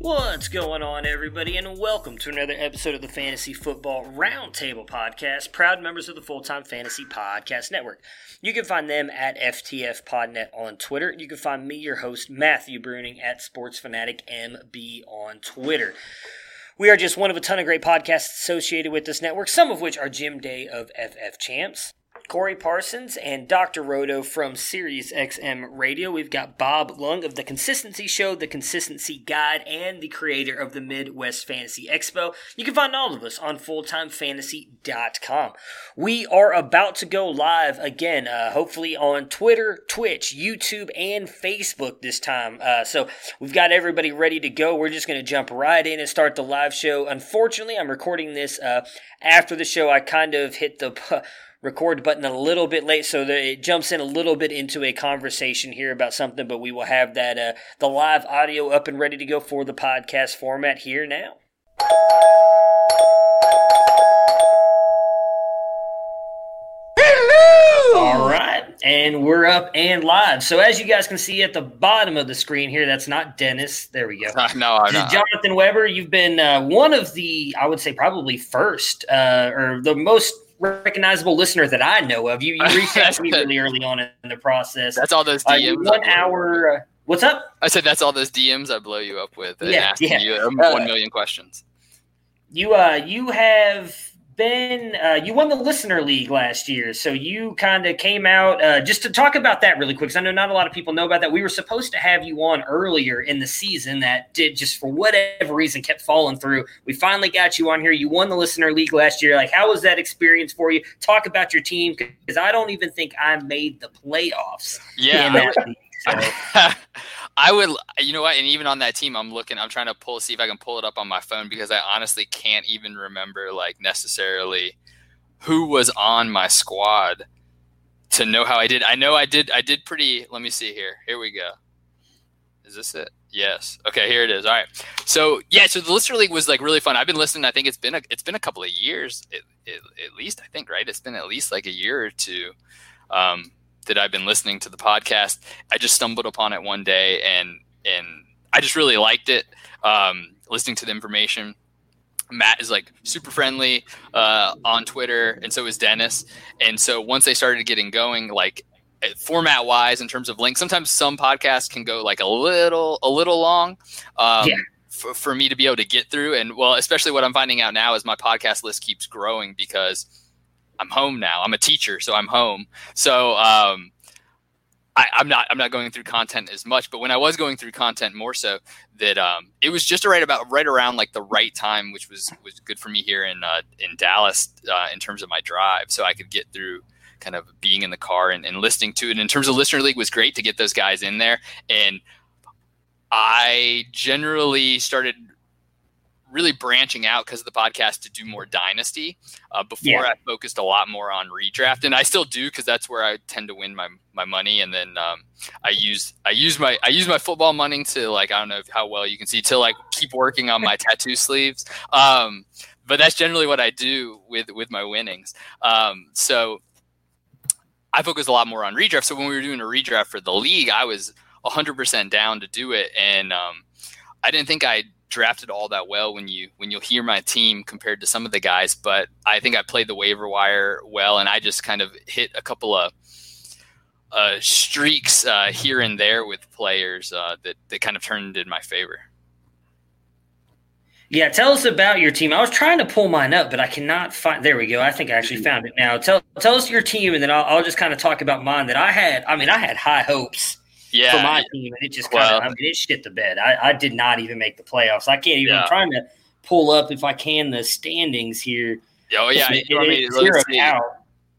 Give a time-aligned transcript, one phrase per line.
[0.00, 5.50] What's going on, everybody, and welcome to another episode of the Fantasy Football Roundtable Podcast,
[5.50, 8.00] proud members of the Full Time Fantasy Podcast Network.
[8.40, 11.12] You can find them at FTF Podnet on Twitter.
[11.18, 15.94] You can find me, your host, Matthew Bruning, at Sports Fanatic MB on Twitter.
[16.78, 19.72] We are just one of a ton of great podcasts associated with this network, some
[19.72, 21.92] of which are Jim Day of FF Champs.
[22.28, 23.82] Corey Parsons and Dr.
[23.82, 26.10] Roto from Sirius XM Radio.
[26.10, 30.74] We've got Bob Lung of The Consistency Show, The Consistency Guide, and the creator of
[30.74, 32.34] the Midwest Fantasy Expo.
[32.54, 35.52] You can find all of us on fulltimefantasy.com.
[35.96, 42.02] We are about to go live again, uh, hopefully on Twitter, Twitch, YouTube, and Facebook
[42.02, 42.58] this time.
[42.60, 43.08] Uh, so
[43.40, 44.76] we've got everybody ready to go.
[44.76, 47.08] We're just going to jump right in and start the live show.
[47.08, 48.86] Unfortunately, I'm recording this uh,
[49.22, 49.88] after the show.
[49.88, 51.24] I kind of hit the
[51.62, 54.84] record button a little bit late, so that it jumps in a little bit into
[54.84, 56.46] a conversation here about something.
[56.46, 59.64] But we will have that uh, the live audio up and ready to go for
[59.64, 61.34] the podcast format here now.
[67.94, 70.42] All right, and we're up and live.
[70.42, 73.36] So as you guys can see at the bottom of the screen here, that's not
[73.36, 73.86] Dennis.
[73.88, 74.30] There we go.
[74.54, 75.10] No, I'm not.
[75.10, 75.86] Jonathan Weber.
[75.86, 80.32] You've been uh, one of the, I would say, probably first uh, or the most
[80.58, 82.42] recognizable listener that I know of.
[82.42, 84.96] You, you reached out to me really early on in the process.
[84.96, 85.86] That's all those DMs.
[85.86, 86.76] Uh, one hour.
[86.76, 87.56] Uh, what's up?
[87.62, 89.60] I said that's all those DMs I blow you up with.
[89.60, 90.18] And Yeah, asking yeah.
[90.20, 91.64] you um, Uh, one million questions.
[92.50, 94.07] You uh, you have
[94.38, 98.62] been uh, you won the listener league last year, so you kind of came out
[98.64, 100.08] uh, just to talk about that really quick.
[100.08, 101.30] Because I know not a lot of people know about that.
[101.30, 104.90] We were supposed to have you on earlier in the season, that did just for
[104.90, 106.64] whatever reason kept falling through.
[106.86, 107.92] We finally got you on here.
[107.92, 109.36] You won the listener league last year.
[109.36, 110.82] Like, how was that experience for you?
[111.00, 114.78] Talk about your team because I don't even think I made the playoffs.
[114.96, 115.76] Yeah, in that league.
[116.52, 116.68] So.
[117.40, 118.36] I would, you know what?
[118.36, 120.58] And even on that team, I'm looking, I'm trying to pull, see if I can
[120.58, 124.76] pull it up on my phone because I honestly can't even remember, like, necessarily
[125.42, 127.24] who was on my squad
[128.10, 128.82] to know how I did.
[128.82, 130.96] I know I did, I did pretty, let me see here.
[131.06, 131.52] Here we go.
[132.64, 133.10] Is this it?
[133.30, 133.78] Yes.
[133.86, 134.44] Okay, here it is.
[134.44, 134.66] All right.
[135.06, 136.96] So yeah, so the listener league was like really fun.
[136.96, 137.44] I've been listening.
[137.44, 140.40] I think it's been a, it's been a couple of years, at least.
[140.42, 140.88] I think right.
[140.88, 142.52] It's been at least like a year or two.
[143.10, 143.52] Um,
[143.88, 145.40] that I've been listening to the podcast.
[145.72, 148.06] I just stumbled upon it one day and and
[148.52, 149.44] I just really liked it.
[149.84, 151.54] Um, listening to the information.
[152.30, 153.84] Matt is like super friendly
[154.14, 156.24] uh, on Twitter, and so is Dennis.
[156.60, 158.64] And so once they started getting going, like
[159.16, 163.08] format wise, in terms of links, sometimes some podcasts can go like a little a
[163.08, 163.76] little long.
[164.16, 164.56] Um, Yeah.
[164.90, 167.60] For, for me to be able to get through, and well, especially what I'm finding
[167.60, 170.17] out now is my podcast list keeps growing because
[170.78, 171.42] I'm home now.
[171.42, 172.66] I'm a teacher, so I'm home.
[172.94, 173.92] So um,
[174.96, 176.90] I, I'm not I'm not going through content as much.
[176.90, 178.58] But when I was going through content more so,
[178.96, 182.32] that um, it was just right about right around like the right time, which was
[182.42, 185.86] was good for me here in uh, in Dallas uh, in terms of my drive,
[185.88, 186.80] so I could get through
[187.20, 189.18] kind of being in the car and, and listening to it.
[189.18, 192.00] In terms of listener league, was great to get those guys in there, and
[193.12, 195.14] I generally started
[196.30, 199.16] really branching out because of the podcast to do more dynasty.
[199.52, 200.02] Uh, before Yeah.
[200.02, 203.18] I focused a lot more on redraft, and I still do because that's where I
[203.26, 204.60] tend to win my, my money.
[204.60, 205.22] And then um,
[205.64, 208.62] I use I use my I use my football money to like I don't know
[208.70, 211.64] how well you can see to like keep working on my tattoo sleeves.
[211.92, 212.44] Um,
[212.86, 215.34] but that's generally what I do with with my winnings.
[215.62, 216.60] Um, so
[217.92, 219.04] I focus a lot more on redraft.
[219.04, 221.12] So when we were doing a redraft for the league, I was
[221.44, 223.64] 100% down to do it, and um,
[224.22, 227.64] I didn't think I'd drafted all that well when you when you'll hear my team
[227.64, 231.18] compared to some of the guys, but I think I played the waiver wire well,
[231.18, 232.92] and I just kind of hit a couple of
[234.12, 238.48] uh, streaks uh, here and there with players uh, that that kind of turned in
[238.48, 239.00] my favor.
[241.10, 242.34] Yeah, tell us about your team.
[242.34, 244.44] I was trying to pull mine up, but I cannot find.
[244.44, 244.82] There we go.
[244.82, 245.96] I think I actually found it now.
[245.96, 248.66] Tell tell us your team, and then I'll, I'll just kind of talk about mine.
[248.66, 249.24] That I had.
[249.24, 250.57] I mean, I had high hopes
[250.90, 252.30] yeah, for my team, and it just kind of.
[252.30, 253.38] Well, I mean, it shit the bed.
[253.38, 255.08] I, I did not even make the playoffs.
[255.08, 255.54] I can't even.
[255.54, 255.62] Yeah.
[255.62, 256.06] I'm trying to
[256.42, 258.80] pull up if I can the standings here.
[259.18, 260.82] Oh yeah, it, it, zero out.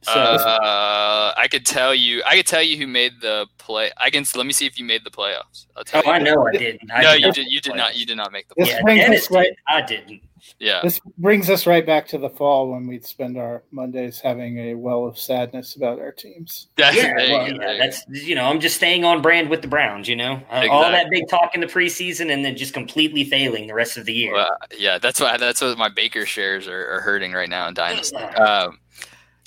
[0.02, 2.24] So, uh, I could tell you.
[2.26, 3.92] I could tell you who made the play.
[3.98, 5.66] I can let me see if you made the playoffs.
[5.76, 6.14] I'll tell oh, you.
[6.14, 6.90] I know I didn't.
[6.92, 7.52] I no, did you did.
[7.52, 7.98] You did not.
[7.98, 8.68] You did not make the playoffs.
[8.68, 9.58] Yeah, Dennis right, did.
[9.68, 10.22] I didn't.
[10.60, 10.80] Yeah.
[10.84, 14.76] This brings us right back to the fall when we'd spend our Mondays having a
[14.76, 16.68] well of sadness about our teams.
[16.78, 20.08] yeah, well, yeah that's you know I'm just staying on brand with the Browns.
[20.08, 20.70] You know, exactly.
[20.70, 24.06] all that big talk in the preseason and then just completely failing the rest of
[24.06, 24.34] the year.
[24.34, 27.74] Well, yeah, that's why that's what my Baker shares are, are hurting right now in
[27.74, 28.18] Dynasty.
[28.18, 28.80] um,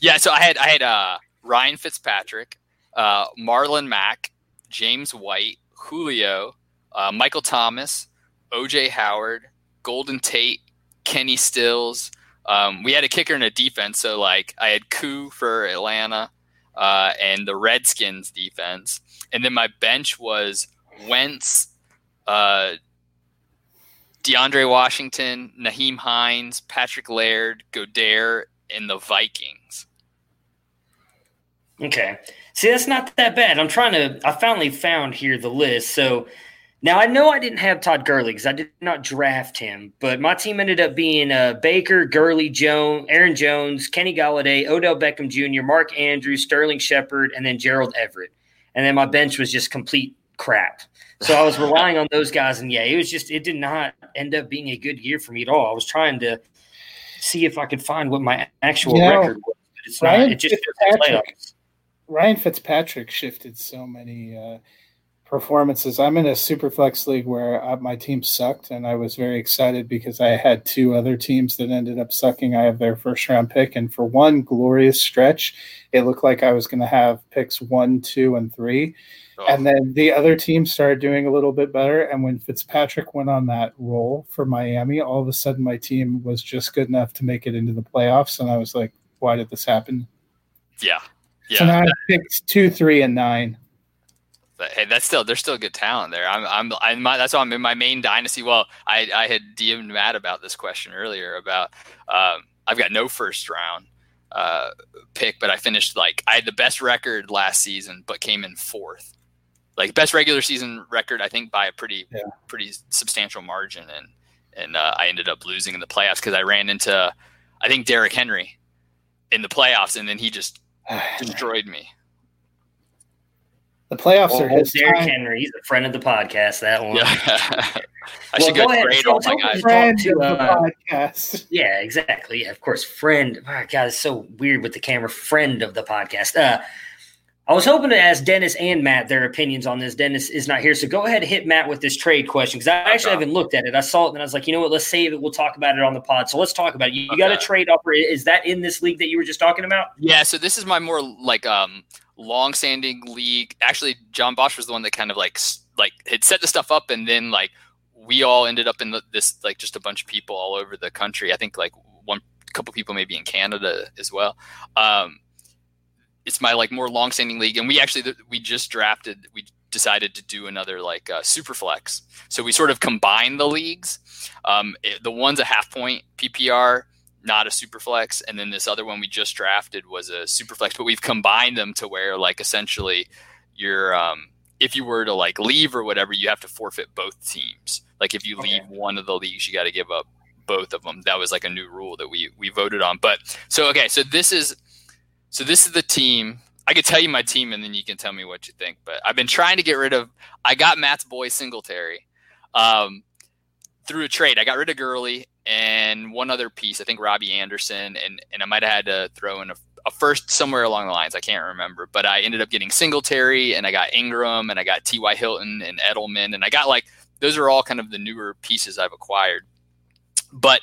[0.00, 2.58] yeah, so I had I had uh, Ryan Fitzpatrick,
[2.96, 4.30] uh, Marlon Mack,
[4.68, 6.54] James White, Julio,
[6.92, 8.08] uh, Michael Thomas,
[8.52, 9.44] OJ Howard,
[9.82, 10.60] Golden Tate,
[11.04, 12.10] Kenny Stills.
[12.46, 16.30] Um, we had a kicker and a defense, so like I had Koo for Atlanta
[16.74, 19.00] uh, and the Redskins defense,
[19.32, 20.66] and then my bench was
[21.08, 21.68] Wentz,
[22.26, 22.72] uh,
[24.22, 29.86] DeAndre Washington, Nyheim Hines, Patrick Laird, Goedert, and the Vikings.
[31.80, 32.18] Okay.
[32.54, 33.58] See, that's not that bad.
[33.58, 34.20] I'm trying to.
[34.26, 35.94] I finally found here the list.
[35.94, 36.28] So
[36.82, 40.20] now I know I didn't have Todd Gurley because I did not draft him, but
[40.20, 45.28] my team ended up being uh, Baker, Gurley, Jones, Aaron Jones, Kenny Golladay, Odell Beckham
[45.28, 48.32] Jr., Mark Andrews, Sterling Shepard, and then Gerald Everett.
[48.74, 50.82] And then my bench was just complete crap.
[51.20, 53.94] So I was relying on those guys, and yeah, it was just it did not
[54.16, 55.70] end up being a good year for me at all.
[55.70, 56.40] I was trying to
[57.20, 60.32] see if I could find what my actual record was, but it's Ryan not.
[60.32, 60.56] It just
[60.88, 61.36] Fitzpatrick,
[62.08, 64.36] Ryan Fitzpatrick shifted so many.
[64.36, 64.58] Uh,
[65.32, 65.98] performances.
[65.98, 69.38] I'm in a super flex league where uh, my team sucked, and I was very
[69.38, 72.54] excited because I had two other teams that ended up sucking.
[72.54, 75.54] I have their first round pick, and for one glorious stretch,
[75.90, 78.94] it looked like I was going to have picks one, two, and three.
[79.38, 79.46] Oh.
[79.48, 82.02] And then the other team started doing a little bit better.
[82.02, 86.22] And when Fitzpatrick went on that roll for Miami, all of a sudden my team
[86.22, 88.38] was just good enough to make it into the playoffs.
[88.38, 90.06] And I was like, why did this happen?
[90.82, 91.00] Yeah.
[91.48, 91.58] Yeah.
[91.58, 93.56] So now I picked two, three, and nine.
[94.62, 96.28] But hey, that's still there's still good talent there.
[96.28, 98.44] I'm I'm, I'm my, that's why I'm in my main dynasty.
[98.44, 101.72] Well, I I had DM'd Matt about this question earlier about
[102.08, 103.88] um, I've got no first round
[104.30, 104.70] uh,
[105.14, 108.54] pick, but I finished like I had the best record last season, but came in
[108.54, 109.14] fourth.
[109.76, 112.20] Like best regular season record, I think by a pretty yeah.
[112.46, 114.06] pretty substantial margin, and
[114.52, 117.12] and uh, I ended up losing in the playoffs because I ran into
[117.60, 118.60] I think Derrick Henry
[119.32, 120.60] in the playoffs, and then he just
[121.18, 121.88] destroyed me.
[123.92, 125.08] The playoffs well, are his Derrick time.
[125.08, 125.40] Henry.
[125.40, 126.60] He's a friend of the podcast.
[126.60, 126.96] That one.
[126.96, 127.04] Yeah.
[127.26, 127.82] I
[128.38, 128.86] well, should go, go ahead.
[129.06, 129.60] all my guys.
[129.60, 131.46] Friend to, of uh, the podcast.
[131.50, 132.44] Yeah, exactly.
[132.44, 132.82] Yeah, of course.
[132.82, 133.38] Friend.
[133.46, 135.10] Oh, God, it's so weird with the camera.
[135.10, 136.36] Friend of the podcast.
[136.36, 136.62] Uh,
[137.46, 139.94] I was hoping to ask Dennis and Matt their opinions on this.
[139.94, 142.68] Dennis is not here, so go ahead and hit Matt with this trade question because
[142.68, 143.20] I actually okay.
[143.20, 143.74] haven't looked at it.
[143.74, 144.70] I saw it and I was like, you know what?
[144.70, 145.20] Let's save it.
[145.20, 146.30] We'll talk about it on the pod.
[146.30, 146.94] So let's talk about it.
[146.94, 147.18] You, okay.
[147.18, 147.92] got a trade offer.
[147.92, 149.88] Is that in this league that you were just talking about?
[149.98, 150.22] Yeah.
[150.22, 151.84] So this is my more like um
[152.22, 153.56] long-standing league.
[153.60, 155.38] Actually, John Bosch was the one that kind of like
[155.78, 157.50] like had set the stuff up, and then like
[157.94, 160.90] we all ended up in this like just a bunch of people all over the
[160.90, 161.32] country.
[161.32, 161.72] I think like
[162.04, 162.20] one
[162.52, 164.36] couple people maybe in Canada as well.
[164.76, 165.18] Um,
[166.24, 169.26] it's my like more long-standing league, and we actually we just drafted.
[169.34, 172.02] We decided to do another like uh, super flex.
[172.28, 173.98] So we sort of combined the leagues.
[174.44, 176.84] Um, it, the one's a half point PPR
[177.24, 180.54] not a super flex, and then this other one we just drafted was a super
[180.54, 183.06] flex, but we've combined them to where like essentially
[183.54, 184.28] you're um,
[184.60, 187.82] if you were to like leave or whatever, you have to forfeit both teams.
[188.00, 188.54] Like if you okay.
[188.54, 190.06] leave one of the leagues, you got to give up
[190.46, 191.02] both of them.
[191.04, 192.98] That was like a new rule that we we voted on.
[193.00, 194.56] But so okay, so this is
[195.30, 196.40] so this is the team.
[196.66, 198.78] I could tell you my team, and then you can tell me what you think.
[198.84, 200.10] But I've been trying to get rid of.
[200.44, 202.06] I got Matt's boy Singletary
[202.54, 203.02] um,
[203.86, 204.38] through a trade.
[204.38, 206.80] I got rid of Gurley, and one other piece.
[206.80, 209.54] I think Robbie Anderson, and and I might have had to throw in a,
[209.86, 211.14] a, first somewhere along the lines.
[211.14, 214.64] I can't remember, but I ended up getting Singletary, and I got Ingram, and I
[214.64, 215.14] got T.Y.
[215.14, 216.84] Hilton and Edelman, and I got like
[217.20, 219.44] those are all kind of the newer pieces I've acquired.
[220.32, 220.60] But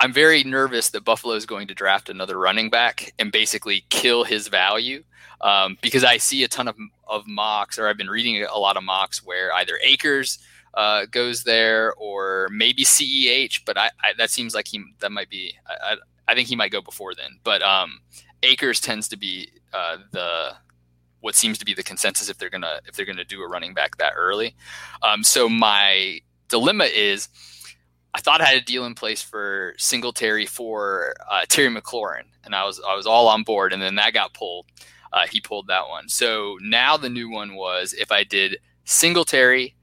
[0.00, 4.24] I'm very nervous that Buffalo is going to draft another running back and basically kill
[4.24, 5.04] his value.
[5.40, 6.76] Um, because I see a ton of,
[7.06, 10.38] of mocks, or I've been reading a lot of mocks where either Akers
[10.76, 13.60] uh, goes there, or maybe CEH.
[13.64, 15.54] But I, I, that seems like he that might be.
[15.66, 15.96] I,
[16.28, 17.38] I, think he might go before then.
[17.44, 18.00] But um,
[18.42, 20.52] Akers tends to be uh, the
[21.20, 23.74] what seems to be the consensus if they're gonna if they're gonna do a running
[23.74, 24.54] back that early.
[25.02, 27.28] Um, so my dilemma is.
[28.16, 32.54] I thought I had a deal in place for Singletary for uh, Terry McLaurin, and
[32.54, 34.66] I was I was all on board, and then that got pulled.
[35.12, 36.08] Uh, he pulled that one.
[36.08, 39.74] So now the new one was if I did Singletary,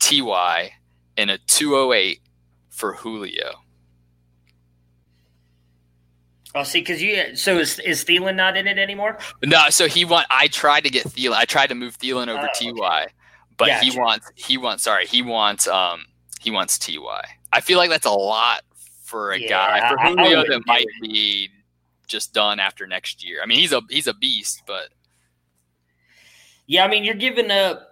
[0.00, 0.72] Ty,
[1.16, 2.20] and a 208
[2.68, 3.60] for Julio.
[6.54, 9.18] Oh, see, because you so is is Thielen not in it anymore?
[9.44, 10.26] No, so he want.
[10.30, 11.34] I tried to get Thielen.
[11.34, 13.06] I tried to move Thielen over oh, Ty,
[13.56, 13.84] but gotcha.
[13.84, 14.82] he wants he wants.
[14.82, 16.06] Sorry, he wants um
[16.40, 17.22] he wants Ty.
[17.52, 18.62] I feel like that's a lot
[19.04, 21.50] for a yeah, guy for Julio that might be
[22.08, 23.40] just done after next year.
[23.42, 24.88] I mean, he's a he's a beast, but
[26.66, 27.89] yeah, I mean, you're giving up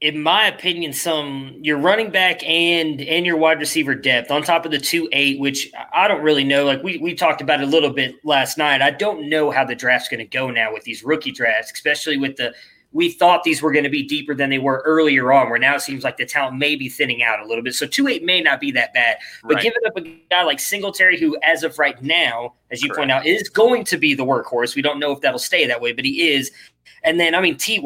[0.00, 4.64] in my opinion, some your running back and and your wide receiver depth on top
[4.66, 6.64] of the two eight, which I don't really know.
[6.64, 8.82] Like we we talked about a little bit last night.
[8.82, 12.18] I don't know how the draft's going to go now with these rookie drafts, especially
[12.18, 12.54] with the
[12.92, 15.74] we thought these were going to be deeper than they were earlier on, where now
[15.74, 17.74] it seems like the talent may be thinning out a little bit.
[17.74, 19.62] So two eight may not be that bad, but right.
[19.62, 22.98] giving up a guy like Singletary, who as of right now, as you Correct.
[22.98, 24.76] point out, is going to be the workhorse.
[24.76, 26.50] We don't know if that'll stay that way, but he is.
[27.02, 27.78] And then, I mean, Ty,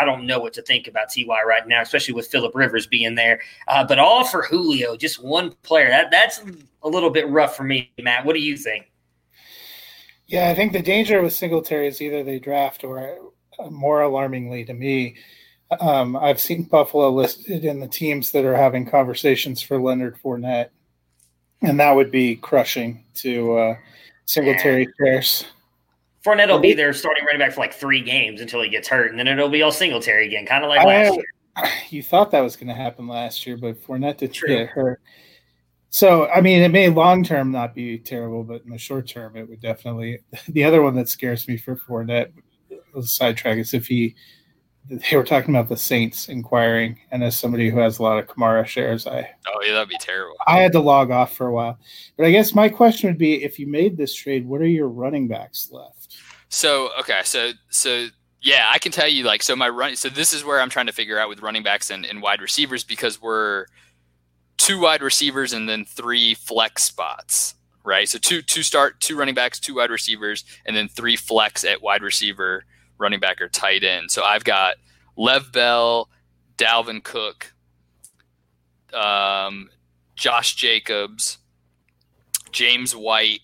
[0.00, 3.14] I don't know what to think about Ty right now, especially with Philip Rivers being
[3.14, 3.40] there.
[3.66, 5.88] Uh, but all for Julio, just one player.
[5.88, 6.42] That that's
[6.82, 8.24] a little bit rough for me, Matt.
[8.24, 8.90] What do you think?
[10.26, 13.18] Yeah, I think the danger with Singletary is either they draft or,
[13.58, 15.16] uh, more alarmingly to me,
[15.80, 20.70] um, I've seen Buffalo listed in the teams that are having conversations for Leonard Fournette,
[21.62, 23.76] and that would be crushing to uh,
[24.24, 25.16] Singletary yeah.
[26.24, 29.10] Fournette will be there starting running back for like three games until he gets hurt,
[29.10, 31.24] and then it'll be all Singletary again, kind of like last year.
[31.90, 34.48] You thought that was going to happen last year, but Fournette did True.
[34.48, 35.00] get hurt.
[35.90, 39.36] So, I mean, it may long term not be terrible, but in the short term,
[39.36, 40.20] it would definitely.
[40.48, 42.30] The other one that scares me for Fournette,
[42.94, 44.14] was sidetrack, is if he.
[44.88, 48.26] They were talking about the Saints inquiring, and as somebody who has a lot of
[48.26, 50.36] Kamara shares, I oh yeah, that'd be terrible.
[50.46, 51.78] I had to log off for a while,
[52.16, 54.88] but I guess my question would be: if you made this trade, what are your
[54.88, 56.16] running backs left?
[56.48, 58.08] So okay, so so
[58.40, 59.96] yeah, I can tell you like so my run.
[59.96, 62.40] So this is where I'm trying to figure out with running backs and, and wide
[62.40, 63.66] receivers because we're
[64.56, 67.54] two wide receivers and then three flex spots,
[67.84, 68.08] right?
[68.08, 71.82] So two two start two running backs, two wide receivers, and then three flex at
[71.82, 72.64] wide receiver,
[72.98, 74.10] running back or tight end.
[74.10, 74.76] So I've got
[75.16, 76.08] Lev Bell,
[76.56, 77.54] Dalvin Cook,
[78.92, 79.70] um,
[80.16, 81.38] Josh Jacobs,
[82.50, 83.40] James White,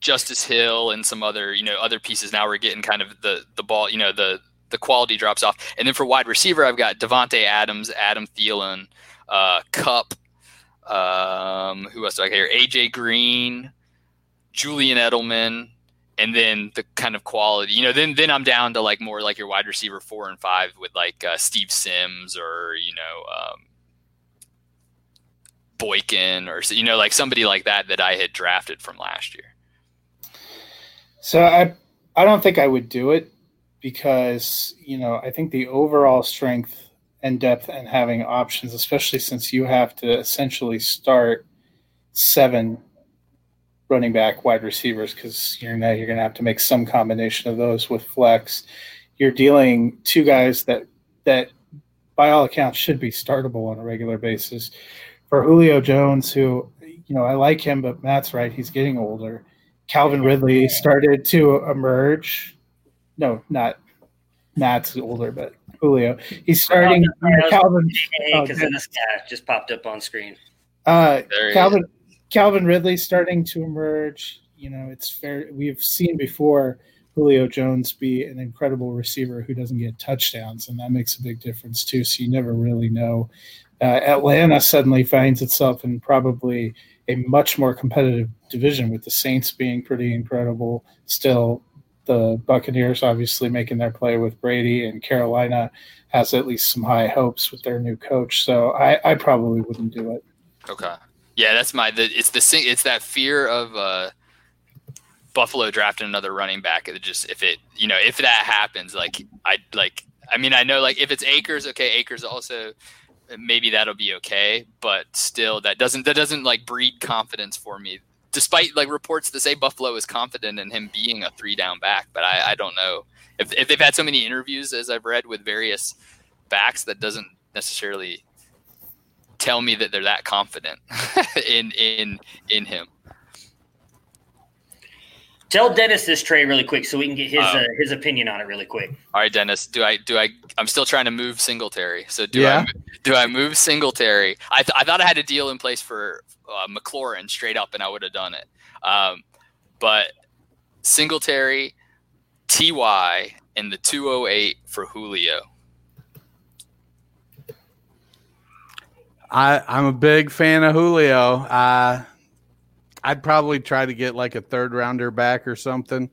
[0.00, 2.32] Justice Hill and some other, you know, other pieces.
[2.32, 4.40] Now we're getting kind of the the ball, you know, the
[4.70, 5.56] the quality drops off.
[5.78, 8.88] And then for wide receiver, I've got Davante Adams, Adam Thielen,
[9.28, 10.14] uh, Kupp.
[10.86, 12.48] Um, who else do I hear?
[12.48, 13.72] AJ Green,
[14.52, 15.70] Julian Edelman,
[16.18, 17.72] and then the kind of quality.
[17.72, 20.38] You know, then then I'm down to like more like your wide receiver four and
[20.38, 23.24] five with like uh, Steve Sims or you know.
[23.32, 23.66] Um,
[25.76, 29.54] Boykin or you know like somebody like that that I had drafted from last year.
[31.20, 31.74] So I
[32.16, 33.32] I don't think I would do it
[33.80, 36.90] because you know I think the overall strength
[37.22, 41.46] and depth and having options, especially since you have to essentially start
[42.12, 42.78] seven
[43.88, 47.50] running back wide receivers because you're now you're going to have to make some combination
[47.50, 48.64] of those with flex.
[49.18, 50.86] You're dealing two guys that
[51.24, 51.50] that
[52.16, 54.70] by all accounts should be startable on a regular basis.
[55.28, 59.44] For Julio Jones, who you know I like him, but Matt's right, he's getting older
[59.86, 62.56] Calvin Ridley started to emerge.
[63.18, 63.78] No, not
[64.56, 66.16] Matt's older, but Julio.
[66.46, 67.04] He's starting.
[67.22, 67.88] Oh, Calvin
[68.32, 70.36] because oh, this guy just popped up on screen.
[70.86, 71.22] Uh,
[71.52, 71.84] Calvin.
[72.34, 74.40] Calvin Ridley starting to emerge.
[74.56, 75.46] You know, it's fair.
[75.52, 76.80] We've seen before
[77.14, 81.38] Julio Jones be an incredible receiver who doesn't get touchdowns, and that makes a big
[81.38, 82.02] difference too.
[82.02, 83.30] So you never really know.
[83.80, 86.74] Uh, Atlanta suddenly finds itself in probably
[87.06, 90.84] a much more competitive division with the Saints being pretty incredible.
[91.06, 91.62] Still,
[92.06, 95.70] the Buccaneers obviously making their play with Brady, and Carolina
[96.08, 98.44] has at least some high hopes with their new coach.
[98.44, 100.24] So I, I probably wouldn't do it.
[100.68, 100.94] Okay.
[101.36, 101.90] Yeah, that's my.
[101.90, 104.10] The, it's the it's that fear of uh,
[105.32, 106.88] Buffalo drafting another running back.
[106.88, 110.04] It just if it you know if that happens, like I like.
[110.32, 112.72] I mean, I know like if it's Akers, okay, Akers also
[113.38, 114.66] maybe that'll be okay.
[114.80, 118.00] But still, that doesn't that doesn't like breed confidence for me.
[118.32, 122.08] Despite like reports that say Buffalo is confident in him being a three down back,
[122.12, 123.04] but I, I don't know
[123.38, 125.94] if, if they've had so many interviews as I've read with various
[126.48, 128.24] backs, that doesn't necessarily
[129.38, 130.78] tell me that they're that confident
[131.48, 132.18] in in
[132.50, 132.86] in him.
[135.50, 137.58] Tell Dennis this trade really quick so we can get his Oh.
[137.58, 138.90] uh, his opinion on it really quick.
[139.12, 139.66] All right, Dennis.
[139.66, 140.30] Do I do I?
[140.58, 142.06] I'm still trying to move Singletary.
[142.08, 142.64] So do Yeah.
[142.66, 142.72] I
[143.04, 144.36] do I move Singletary?
[144.50, 147.74] I, th- I thought I had a deal in place for uh, McLaurin straight up,
[147.74, 148.46] and I would have done it.
[148.82, 149.22] Um,
[149.78, 150.06] but
[150.82, 151.74] Singletary,
[152.48, 155.42] Ty, and the 208 for Julio.
[159.34, 161.38] I, I'm a big fan of Julio.
[161.40, 162.04] Uh,
[163.02, 166.08] I'd probably try to get like a third rounder back or something.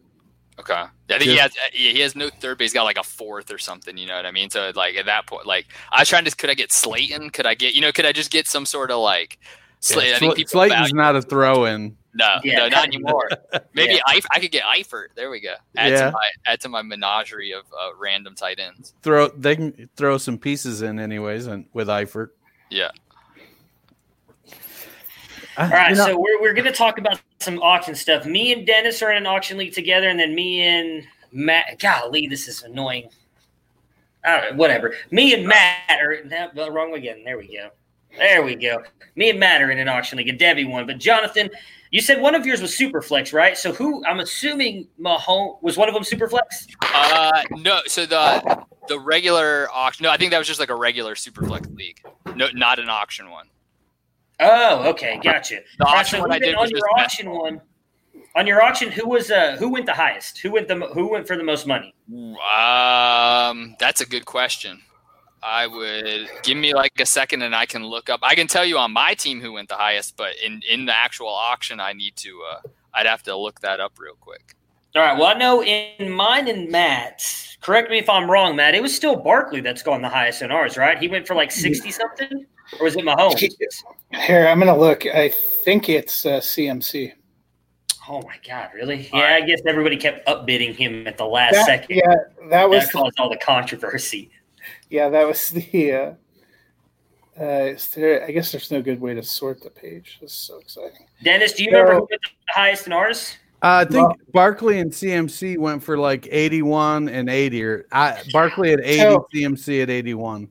[0.60, 0.74] Okay.
[0.74, 3.58] I think he has he has no third, but he's got like a fourth or
[3.58, 3.98] something.
[3.98, 4.50] You know what I mean?
[4.50, 7.30] So like at that point, like I was trying to, could I get Slayton?
[7.30, 7.92] Could I get you know?
[7.92, 9.40] Could I just get some sort of like?
[9.84, 11.98] Slay, I think people Slayton's value- not a throw in.
[12.14, 12.58] No, Yeah.
[12.60, 13.28] no, not anymore.
[13.74, 14.02] Maybe Yeah.
[14.16, 15.08] Eif- I could get Eifert.
[15.16, 15.56] There we go.
[15.76, 16.06] Add Yeah.
[16.06, 18.94] to my add to my menagerie of uh, random tight ends.
[19.02, 22.28] Throw they can throw some pieces in anyways, and with Eifert.
[22.70, 22.92] Yeah.
[25.58, 28.26] Uh, All right, you so we're, we're going to talk about some auction stuff.
[28.26, 31.80] Me and Dennis are in an auction league together, and then me and Matt.
[31.80, 33.10] Golly, this is annoying.
[34.26, 34.94] All right, whatever.
[35.10, 37.24] Me and Matt are no, wrong again.
[37.24, 37.70] There we go.
[38.18, 38.84] There we go.
[39.16, 40.86] Me and Matt are in an auction league, a devy one.
[40.86, 41.50] But Jonathan,
[41.92, 43.58] you said one of yours was Superflex, right?
[43.58, 44.06] So who?
[44.06, 46.68] I'm assuming Mahomes was one of them Superflex.
[46.82, 47.82] Uh, no.
[47.88, 50.04] So the the regular auction.
[50.04, 52.02] No, I think that was just like a regular Superflex league.
[52.36, 53.48] No, not an auction one.
[54.42, 55.60] Oh, okay, gotcha.
[55.78, 57.62] The All right, auction so one I did did on your just auction one.
[58.36, 60.40] On your auction, who was uh who went the highest?
[60.40, 61.94] Who went the who went for the most money?
[62.10, 64.82] Um, that's a good question.
[65.44, 68.20] I would give me like a second and I can look up.
[68.24, 70.96] I can tell you on my team who went the highest, but in in the
[70.96, 72.42] actual auction, I need to.
[72.52, 74.56] Uh, I'd have to look that up real quick.
[74.96, 75.18] All right.
[75.18, 77.58] Well, I know in mine and Matt's.
[77.62, 78.76] Correct me if I'm wrong, Matt.
[78.76, 80.98] It was still Barkley that's gone the highest in ours, right?
[80.98, 82.46] He went for like sixty something,
[82.80, 83.40] or was it Mahomes?
[84.14, 85.06] Here, I'm gonna look.
[85.06, 85.30] I
[85.64, 87.14] think it's uh, CMC.
[88.10, 89.10] Oh my God, really?
[89.14, 91.96] Yeah, I guess everybody kept upbidding him at the last That- second.
[92.04, 92.16] yeah,
[92.50, 94.32] that was That caused all the controversy.
[94.90, 95.94] yeah, that was the.
[95.94, 96.14] Uh,
[97.40, 100.18] uh, is there, I guess there's no good way to sort the page.
[100.22, 101.08] This is so exciting.
[101.24, 103.38] Dennis, do you remember who went the highest in ours?
[103.64, 107.64] Uh, I think Well- Barkley and CMC went for like 81 and 80.
[107.64, 110.50] Or I, Barkley at 80, So- CMC at 81.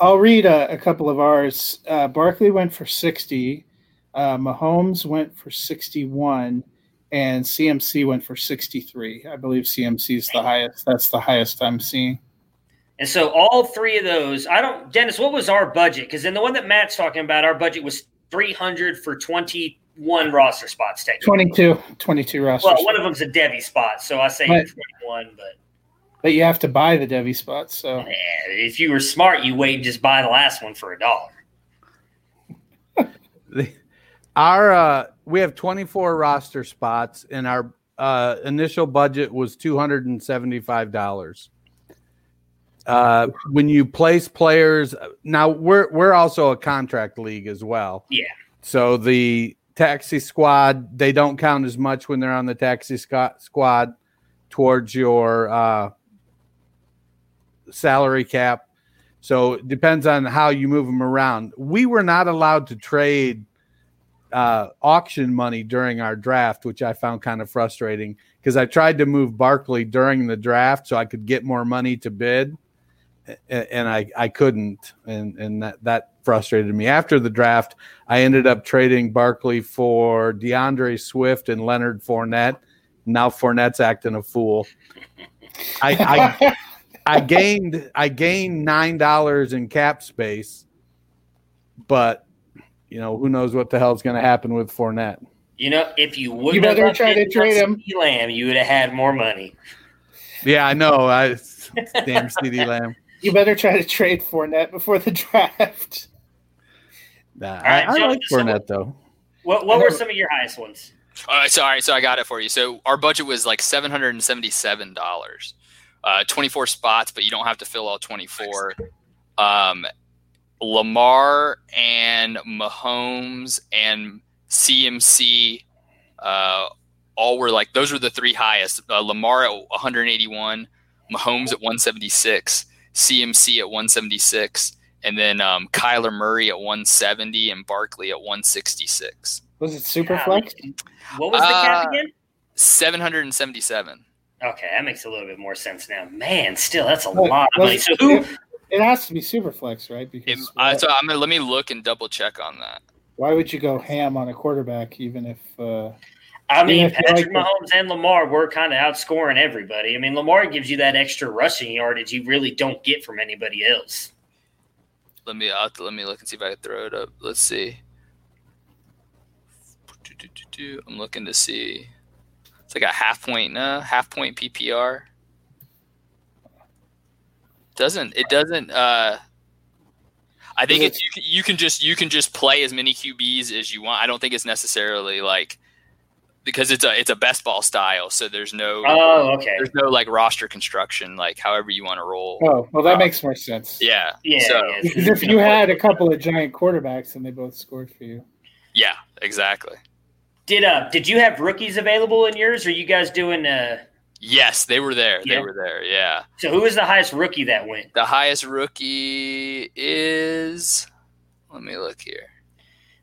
[0.00, 1.80] I'll read a, a couple of ours.
[1.86, 3.66] Uh, Barkley went for 60.
[4.14, 6.64] Uh, Mahomes went for 61.
[7.12, 9.26] And CMC went for 63.
[9.26, 10.86] I believe CMC is the highest.
[10.86, 12.20] That's the highest I'm seeing.
[13.00, 16.06] And so all three of those, I don't, Dennis, what was our budget?
[16.06, 20.68] Because in the one that Matt's talking about, our budget was 300 for 21 roster
[20.68, 21.26] spots technically.
[21.26, 22.70] 22, 22 rosters.
[22.72, 24.68] Well, one of them's a devy spot, so I say Right.
[25.02, 25.30] 21.
[25.34, 25.54] But
[26.22, 27.76] but you have to buy the devy spots.
[27.76, 28.12] So eh,
[28.48, 31.30] if you were smart, you wait and just buy the last one for a dollar.
[34.36, 41.48] Our uh, we have 24 roster spots, and our uh, initial budget was $275.
[42.86, 48.06] Uh, when you place players, now we're we're also a contract league as well.
[48.08, 48.24] Yeah.
[48.62, 53.94] So the taxi squad they don't count as much when they're on the taxi squad
[54.50, 55.90] towards your uh,
[57.70, 58.68] salary cap.
[59.20, 61.52] So it depends on how you move them around.
[61.58, 63.44] We were not allowed to trade
[64.32, 68.98] uh, auction money during our draft, which I found kind of frustrating because I tried
[68.98, 72.56] to move Barkley during the draft so I could get more money to bid,
[73.48, 76.86] and I, I couldn't, and and that that frustrated me.
[76.86, 77.74] After the draft,
[78.08, 82.56] I ended up trading Barkley for DeAndre Swift and Leonard Fournette.
[83.06, 84.66] Now Fournette's acting a fool.
[85.82, 86.56] I,
[87.10, 90.66] I I gained I gained nine dollars in cap space,
[91.88, 92.26] but
[92.88, 95.24] you know who knows what the hell's going to happen with Fournette.
[95.56, 97.76] You know, if you wouldn't You better try to trade him.
[97.76, 99.54] CeeDee Lamb, you would have had more money.
[100.44, 101.06] Yeah, I know.
[101.06, 101.28] I
[102.04, 102.96] damn CeeDee Lamb.
[103.20, 106.08] you better try to trade Fournette before the draft.
[107.36, 108.94] Nah, right, I, I like so- Fournette though.
[109.42, 110.92] What, what were some of your highest ones?
[111.28, 112.48] All right, so, all right, so I got it for you.
[112.48, 115.54] So our budget was like seven hundred and seventy-seven dollars,
[116.04, 118.74] uh, twenty-four spots, but you don't have to fill all twenty-four.
[119.38, 119.86] Um,
[120.62, 125.64] Lamar and Mahomes and CMC,
[126.18, 126.68] uh,
[127.16, 128.82] all were like those were the three highest.
[128.90, 130.68] Uh, Lamar at one hundred eighty-one,
[131.12, 136.84] Mahomes at one seventy-six, CMC at one seventy-six, and then um, Kyler Murray at one
[136.84, 139.42] seventy and Barkley at one sixty-six.
[139.60, 140.54] Was it Superflex?
[141.18, 142.06] What was the cap Uh, again?
[142.54, 144.04] 777.
[144.42, 146.08] Okay, that makes a little bit more sense now.
[146.10, 147.74] Man, still, that's a What- lot of money.
[147.76, 148.24] it- So who
[148.70, 150.08] It has to be super flex, right?
[150.10, 152.82] Because It, uh, so I'm gonna let me look and double check on that.
[153.16, 155.90] why would you go ham on a quarterback even if uh,
[156.48, 159.94] I mean, if Patrick like Mahomes and Lamar were kind of outscoring everybody.
[159.94, 163.66] I mean, Lamar gives you that extra rushing yardage you really don't get from anybody
[163.66, 164.12] else.
[165.26, 167.10] Let me uh, let me look and see if I can throw it up.
[167.20, 167.78] Let's see.
[170.86, 171.88] I'm looking to see.
[172.70, 175.00] It's like a half point, no, half point PPR.
[177.74, 178.70] Doesn't it doesn't?
[178.70, 179.18] uh
[180.56, 182.94] I think Is it's you can, you can just you can just play as many
[182.94, 184.00] QBs as you want.
[184.00, 185.58] I don't think it's necessarily like
[186.44, 189.54] because it's a it's a best ball style, so there's no Oh, okay.
[189.58, 192.38] there's no like roster construction like however you want to roll.
[192.44, 193.78] oh well that Uh, makes more sense.
[193.80, 194.78] Yeah, Yeah, So- yeah.
[194.82, 198.24] Because if you had a couple of giant quarterbacks and they both scored for you.
[198.74, 199.74] yeah, exactly.
[200.50, 202.66] Did uh did you have rookies available in yours?
[202.66, 203.78] Or are you guys doing uh?
[204.18, 205.22] Yes, they were there.
[205.24, 205.84] They were there.
[205.84, 206.24] Yeah.
[206.38, 207.94] So who was the highest rookie that went?
[207.94, 210.88] The highest rookie is.
[211.52, 212.30] Let me look here.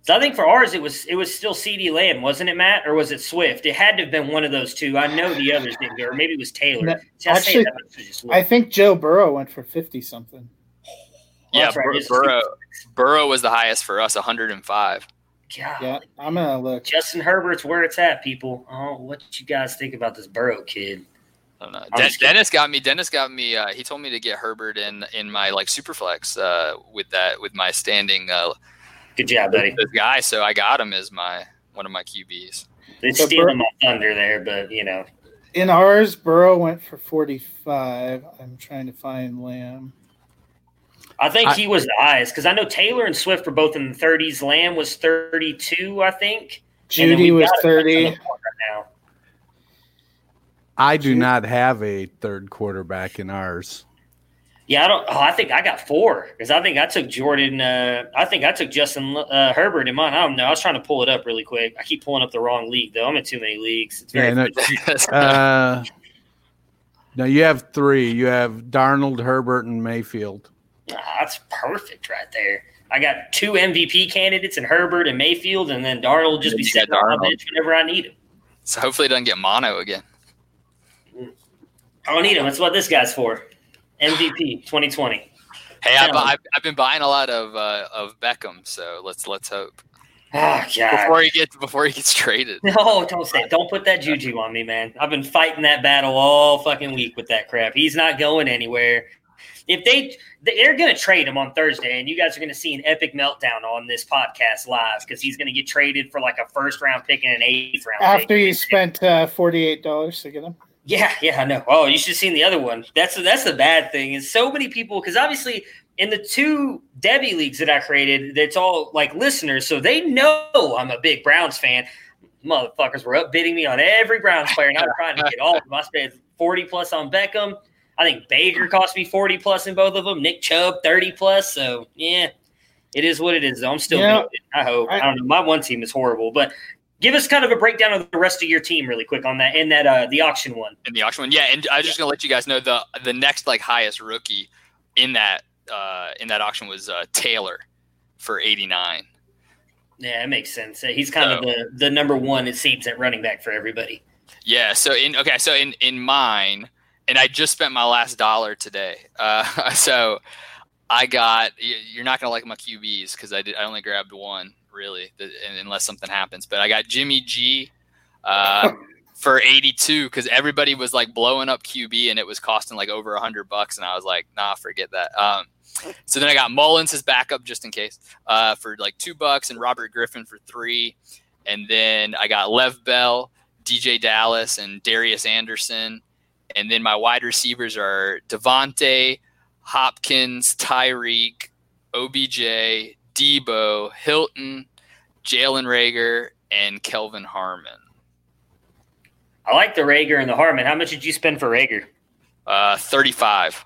[0.01, 2.85] So I think for ours it was it was still CeeDee Lamb, wasn't it, Matt,
[2.85, 3.65] or was it Swift?
[3.65, 4.97] It had to have been one of those two.
[4.97, 6.85] I know the others didn't go, or maybe it was Taylor.
[6.85, 10.49] No, I actually, that, but it's just I think Joe Burrow went for fifty something.
[11.53, 12.41] yeah, that's right, Bur- Burrow.
[12.93, 15.07] Burrow was the highest for us, 105.
[15.55, 16.83] God, Yeah, I'm gonna look.
[16.83, 18.65] Justin Herbert's where it's at, people.
[18.69, 21.05] Oh, what you guys think about this Burrow kid?
[21.61, 21.79] I don't know.
[21.79, 22.33] I'm Den- just kidding.
[22.35, 22.79] Dennis got me.
[22.79, 23.55] Dennis got me.
[23.55, 27.39] Uh, he told me to get Herbert in in my like superflex uh, with that
[27.41, 28.53] with my standing uh,
[29.15, 29.71] Good job, buddy.
[29.71, 30.19] this guy.
[30.19, 32.65] So I got him as my one of my QBs.
[33.01, 35.05] It's So stealing Bur- my thunder there, but you know,
[35.53, 38.23] In ours, Burrow went for forty-five.
[38.39, 39.93] I'm trying to find Lamb.
[41.19, 43.75] I think I- he was the highest because I know Taylor and Swift were both
[43.75, 44.41] in the 30s.
[44.41, 46.63] Lamb was 32, I think.
[46.89, 48.05] Judy was thirty.
[48.05, 48.17] right
[48.69, 48.85] now.
[50.77, 53.85] I do not have a third quarterback in ours.
[54.67, 55.05] Yeah, I don't.
[55.09, 57.61] Oh, I think I got four because I think I took Jordan.
[57.61, 60.13] Uh, I think I took Justin uh, Herbert in mine.
[60.13, 60.45] I don't know.
[60.45, 61.73] I was trying to pull it up really quick.
[61.79, 63.07] I keep pulling up the wrong league though.
[63.07, 64.03] I'm in too many leagues.
[64.03, 64.47] It's very Yeah,
[65.09, 65.83] no, uh,
[67.15, 68.11] no, you have three.
[68.11, 70.51] You have Darnold, Herbert, and Mayfield.
[70.87, 72.63] That's perfect right there.
[72.89, 76.63] I got two MVP candidates in Herbert and Mayfield, and then Darnold will just be
[76.63, 78.13] sitting on my bench whenever I need him.
[78.63, 80.03] so hopefully it doesn't get mono again.
[82.07, 82.45] I don't need him.
[82.45, 83.43] That's what this guy's for.
[84.01, 85.31] MVP 2020.
[85.83, 89.49] Hey, I've, I've, I've been buying a lot of uh, of Beckham, so let's let's
[89.49, 89.81] hope
[90.33, 90.91] Oh God.
[90.91, 92.59] before he gets before he gets traded.
[92.63, 93.47] No, don't say.
[93.49, 94.93] Don't put that juju on me, man.
[94.99, 97.73] I've been fighting that battle all fucking week with that crap.
[97.73, 99.05] He's not going anywhere.
[99.67, 102.55] If they they're going to trade him on Thursday, and you guys are going to
[102.55, 106.21] see an epic meltdown on this podcast live because he's going to get traded for
[106.21, 108.47] like a first round pick and an eighth round After pick.
[108.47, 110.55] you spent uh, forty-eight dollars to get him.
[110.85, 111.65] Yeah, yeah, I know.
[111.67, 112.85] Oh, you should have seen the other one.
[112.95, 115.65] That's that's the bad thing is so many people because obviously
[115.97, 120.75] in the two devy leagues that I created, it's all like listeners, so they know
[120.79, 121.85] I'm a big Browns fan.
[122.45, 125.57] Motherfuckers were up upbidding me on every Browns player, and I'm trying to get all
[125.57, 125.73] of them.
[125.73, 127.55] I spent forty plus on Beckham.
[127.97, 130.21] I think Baker cost me forty plus in both of them.
[130.21, 131.53] Nick Chubb thirty plus.
[131.53, 132.29] So yeah,
[132.95, 133.61] it is what it is.
[133.61, 133.99] Though I'm still.
[133.99, 134.23] Yeah.
[134.53, 134.89] I hope.
[134.91, 135.23] I, I- don't know.
[135.25, 136.51] My one team is horrible, but
[136.99, 139.37] give us kind of a breakdown of the rest of your team really quick on
[139.37, 140.75] that in that uh the auction one.
[140.85, 141.31] in the auction one.
[141.31, 144.01] Yeah, and I was just gonna let you guys know the the next like highest
[144.01, 144.49] rookie
[144.95, 147.59] in that uh, in that auction was uh, Taylor
[148.17, 149.03] for eighty nine.
[149.99, 150.81] Yeah, it makes sense.
[150.81, 154.03] He's kind of the, the number one, it seems, at running back for everybody.
[154.45, 154.73] Yeah.
[154.73, 156.69] So in okay, so in in mine,
[157.07, 158.97] and I just spent my last dollar today.
[159.17, 160.19] Uh, so
[160.89, 161.51] I got.
[161.57, 163.55] You're not gonna like my QBs because I did.
[163.55, 165.11] I only grabbed one really,
[165.59, 166.45] unless something happens.
[166.45, 167.71] But I got Jimmy G.
[168.23, 168.73] Uh,
[169.17, 173.15] for 82 because everybody was like blowing up QB and it was costing like over
[173.15, 175.47] a hundred bucks and I was like nah forget that um
[176.05, 179.49] so then I got Mullens as backup just in case uh for like two bucks
[179.49, 180.95] and Robert Griffin for three
[181.47, 183.31] and then I got Lev Bell
[183.63, 186.03] DeeJay Dallas and Darius Anderson
[186.55, 189.19] and then my wide receivers are Davante
[189.61, 191.49] Hopkins Tyreek
[191.93, 194.65] OBJ Deebo Hilton
[195.23, 197.79] Jalen Reagor and Kelvin Harmon
[199.45, 200.65] I like the Reagor and the Harmon.
[200.65, 201.85] How much did you spend for Reagor?
[202.45, 203.65] uh 35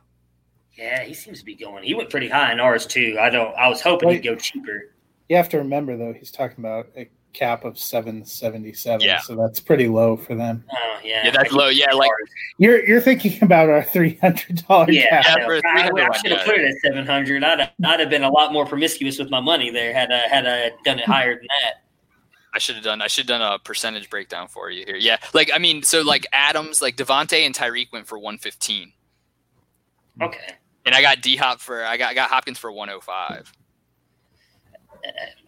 [0.76, 1.84] Yeah, he seems to be going.
[1.84, 3.18] He went pretty high in ours too.
[3.20, 3.54] I don't.
[3.56, 4.94] I was hoping he'd go cheaper.
[5.30, 9.02] You have to remember though, he's talking about a cap of seven seventy-seven.
[9.06, 9.20] Yeah.
[9.20, 10.64] So that's pretty low for them.
[10.72, 11.70] Oh yeah, Yeah, that's low.
[11.70, 12.12] Yeah, like
[12.58, 15.22] You're you're thinking about our three hundred dollar yeah.
[15.22, 15.26] cap.
[15.26, 15.46] I, Yeah, know.
[15.46, 16.46] for a I, 300 I should have yeah.
[16.46, 17.44] put it at seven hundred.
[17.44, 20.48] I'd I'd have been a lot more promiscuous with my money there had I had
[20.48, 21.12] I done it hmm.
[21.12, 21.84] higher than that.
[22.54, 23.02] I should have done.
[23.02, 24.98] I should have done a percentage breakdown for you here.
[24.98, 28.92] Yeah, like I mean, so like Adams, like Davante and Tyreek went for one fifteen.
[30.22, 30.56] Okay.
[30.86, 33.52] and I got D Hop for I got I got Hopkins for 105.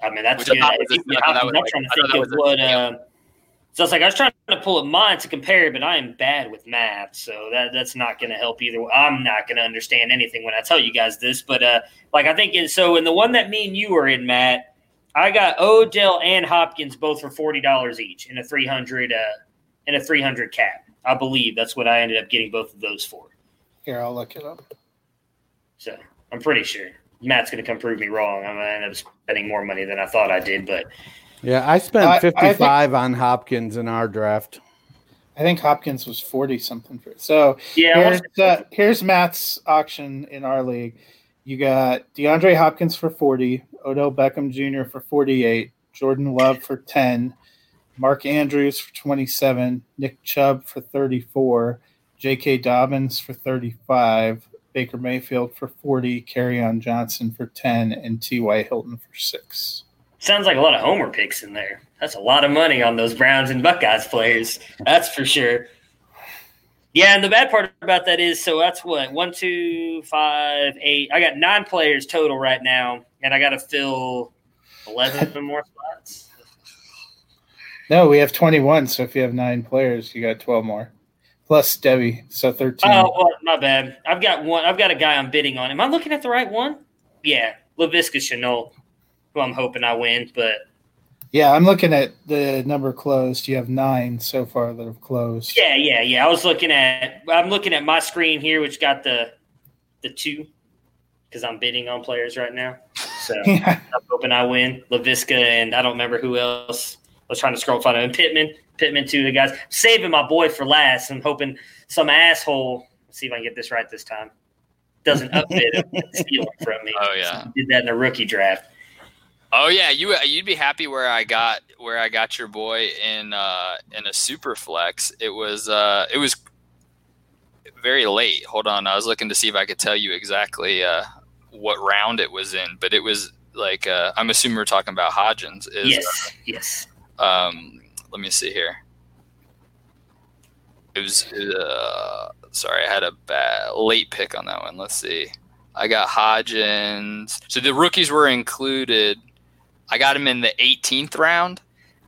[0.02, 2.20] I mean, that's Which I, I, I, I'm was not like- trying to think of
[2.20, 2.60] was a what.
[2.60, 2.68] steal.
[2.78, 2.92] Uh,
[3.76, 6.14] so it's like I was trying to pull up mine to compare, but I am
[6.14, 8.84] bad with math, so that that's not going to help either.
[8.92, 11.80] I'm not going to understand anything when I tell you guys this, but uh,
[12.14, 12.98] like I think in, so.
[12.98, 14.76] In the one that me and you were in, Matt,
[15.16, 19.18] I got Odell and Hopkins both for forty dollars each in a three hundred uh,
[19.88, 20.88] in a three hundred cap.
[21.04, 23.26] I believe that's what I ended up getting both of those for.
[23.82, 24.62] Here, I'll look it up.
[25.80, 25.98] So
[26.32, 26.90] I'm pretty sure
[27.24, 28.46] Matt's going to come prove me wrong.
[28.46, 30.86] I'm going to end up spending more money than I thought I did, but
[31.42, 34.60] Yeah, I spent I- I think- 55 on Hopkins in our draft.
[35.36, 37.58] I think Hopkins was forty something for so.
[37.76, 40.96] yeah, here's, want- uh, here's Matt's auction in our league.
[41.44, 44.88] You got DeAndre Hopkins for 40, Odell Beckham Jr.
[44.90, 47.34] for 48, Jordan Love for 10,
[47.98, 51.80] Mark Andrews for 27, Nick Chubb for 34,
[52.18, 52.60] J.K.
[52.60, 58.64] Dobbins for 35, Baker Mayfield for 40, Kerryon Johnson for 10, and T.Y.
[58.64, 59.84] Hilton for 6.
[60.20, 61.82] sounds like a lot of homer picks in there.
[62.02, 64.60] That's a lot of money on those Browns and Buckeyes players.
[64.86, 65.68] That's for sure.
[66.94, 71.10] Yeah, and the bad part about that is so that's what one, two, five, eight.
[71.12, 74.32] I got nine players total right now, and I got to fill
[74.88, 76.30] eleven more spots.
[77.90, 80.90] No, we have 21, so if you have nine players, you got 12 more.
[81.54, 82.92] Plus devy, so 13.
[82.92, 83.98] Oh, well, my bad.
[84.08, 84.66] I've got one.
[84.66, 85.70] I've got a guy I'm bidding on.
[85.70, 86.80] Am I looking at the right one?
[87.24, 88.72] Yeah, Laviska Shenault,
[89.36, 90.56] who I'm hoping I win, but
[91.32, 93.48] Yeah, I'm looking at the number closed.
[93.48, 95.56] You have nine so far that have closed.
[95.56, 96.26] Yeah, yeah, yeah.
[96.26, 99.34] I was looking at I'm looking at my screen here, which got the
[100.02, 100.48] the two
[101.30, 102.78] because I'm bidding on players right now.
[103.20, 103.80] So Yeah.
[103.94, 104.84] I'm hoping I win.
[104.90, 106.98] Laviska and I don't remember who else.
[107.24, 108.12] I was trying to scroll find him.
[108.12, 109.58] Pittman, Pittman, two of the guys.
[109.70, 111.10] saving my boy for last.
[111.10, 111.58] I'm hoping
[111.88, 112.86] some asshole.
[113.08, 114.32] Let's see if I can get this right this time.
[115.04, 116.94] Doesn't upbid him, steal him from me.
[117.00, 117.48] Oh, yeah.
[117.56, 118.70] did that in the rookie draft.
[119.56, 123.34] Oh yeah, you you'd be happy where I got where I got your boy in
[123.34, 125.12] uh, in a super flex.
[125.20, 126.36] It was uh, it was
[127.80, 128.44] very late.
[128.46, 131.04] Hold on, I was looking to see if I could tell you exactly uh,
[131.52, 135.12] what round it was in, but it was like uh, I'm assuming we're talking about
[135.12, 135.68] Hodgins.
[135.68, 136.88] Is Yes, yes.
[137.20, 138.78] Um, let me see here.
[140.96, 144.78] It was uh, sorry, I had a bad late pick on that one.
[144.78, 145.28] Let's see.
[145.76, 147.42] I got Hodgins.
[147.48, 149.18] So the rookies were included.
[149.90, 151.62] I got him in the 18th round.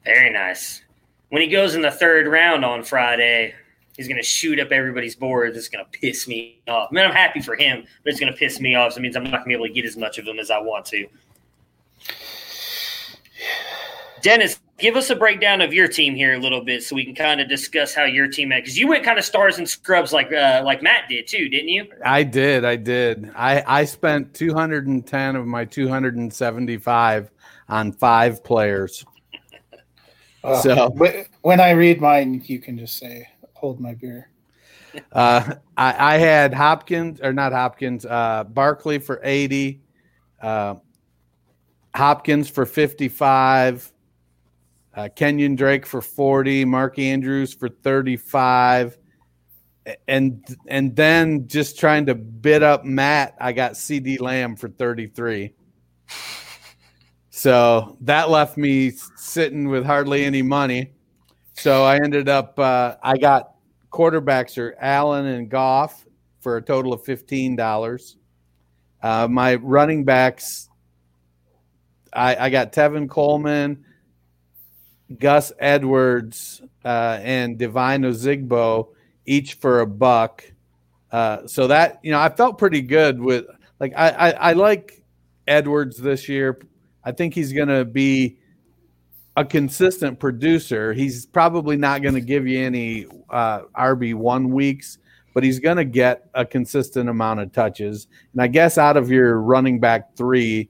[0.04, 0.82] Very nice.
[1.30, 3.56] When he goes in the third round on Friday,
[3.98, 5.56] he's going to shoot up everybody's board.
[5.56, 6.90] It's going to piss me off.
[6.92, 8.94] I mean, I'm happy for him, but it's going to piss me off.
[8.94, 10.38] So it means I'm not going to be able to get as much of him
[10.38, 11.08] as I want to.
[14.22, 17.16] Dennis, give us a breakdown of your team here a little bit, so we can
[17.16, 20.32] kind of discuss how your team because you went kind of stars and scrubs like
[20.34, 21.88] uh, like Matt did too, didn't you?
[22.04, 22.66] I did.
[22.66, 23.32] I did.
[23.36, 27.32] I, I spent 210 of my 275
[27.70, 29.06] on five players.
[30.44, 30.90] Uh, So-
[31.42, 34.30] when I read mine, you can just say, "Hold my beer."
[35.12, 39.82] Uh, I, I had Hopkins or not Hopkins, uh, Barkley for 80,
[40.42, 40.76] uh,
[41.94, 43.92] Hopkins for 55,
[44.96, 48.98] uh, Kenyon Drake for 40, Mark Andrews for 35.
[50.08, 55.54] And and then just trying to bid up Matt, I got CeeDee Lamb for 33.
[57.30, 60.94] So that left me sitting with hardly any money.
[61.54, 63.56] So I ended up uh, I got
[63.92, 66.06] quarterbacks are Allen and Goff
[66.40, 68.18] for a total of fifteen dollars.
[69.04, 70.70] Uh, my running backs,
[72.14, 73.84] I, I got Tevin Coleman,
[75.20, 78.90] Gus Edwards, uh, and Devine Ozigbo,
[79.26, 80.44] each for a buck.
[81.12, 83.46] Uh, so that you know, I felt pretty good with
[83.80, 85.04] like I, I, I like
[85.48, 86.60] Edwards this year.
[87.04, 88.38] I think he's going to be
[89.38, 90.94] a consistent producer.
[90.94, 94.98] He's probably not going to give you any uh, RB one weeks,
[95.34, 98.08] but he's going to get a consistent amount of touches.
[98.34, 100.70] And I guess out of your running back three,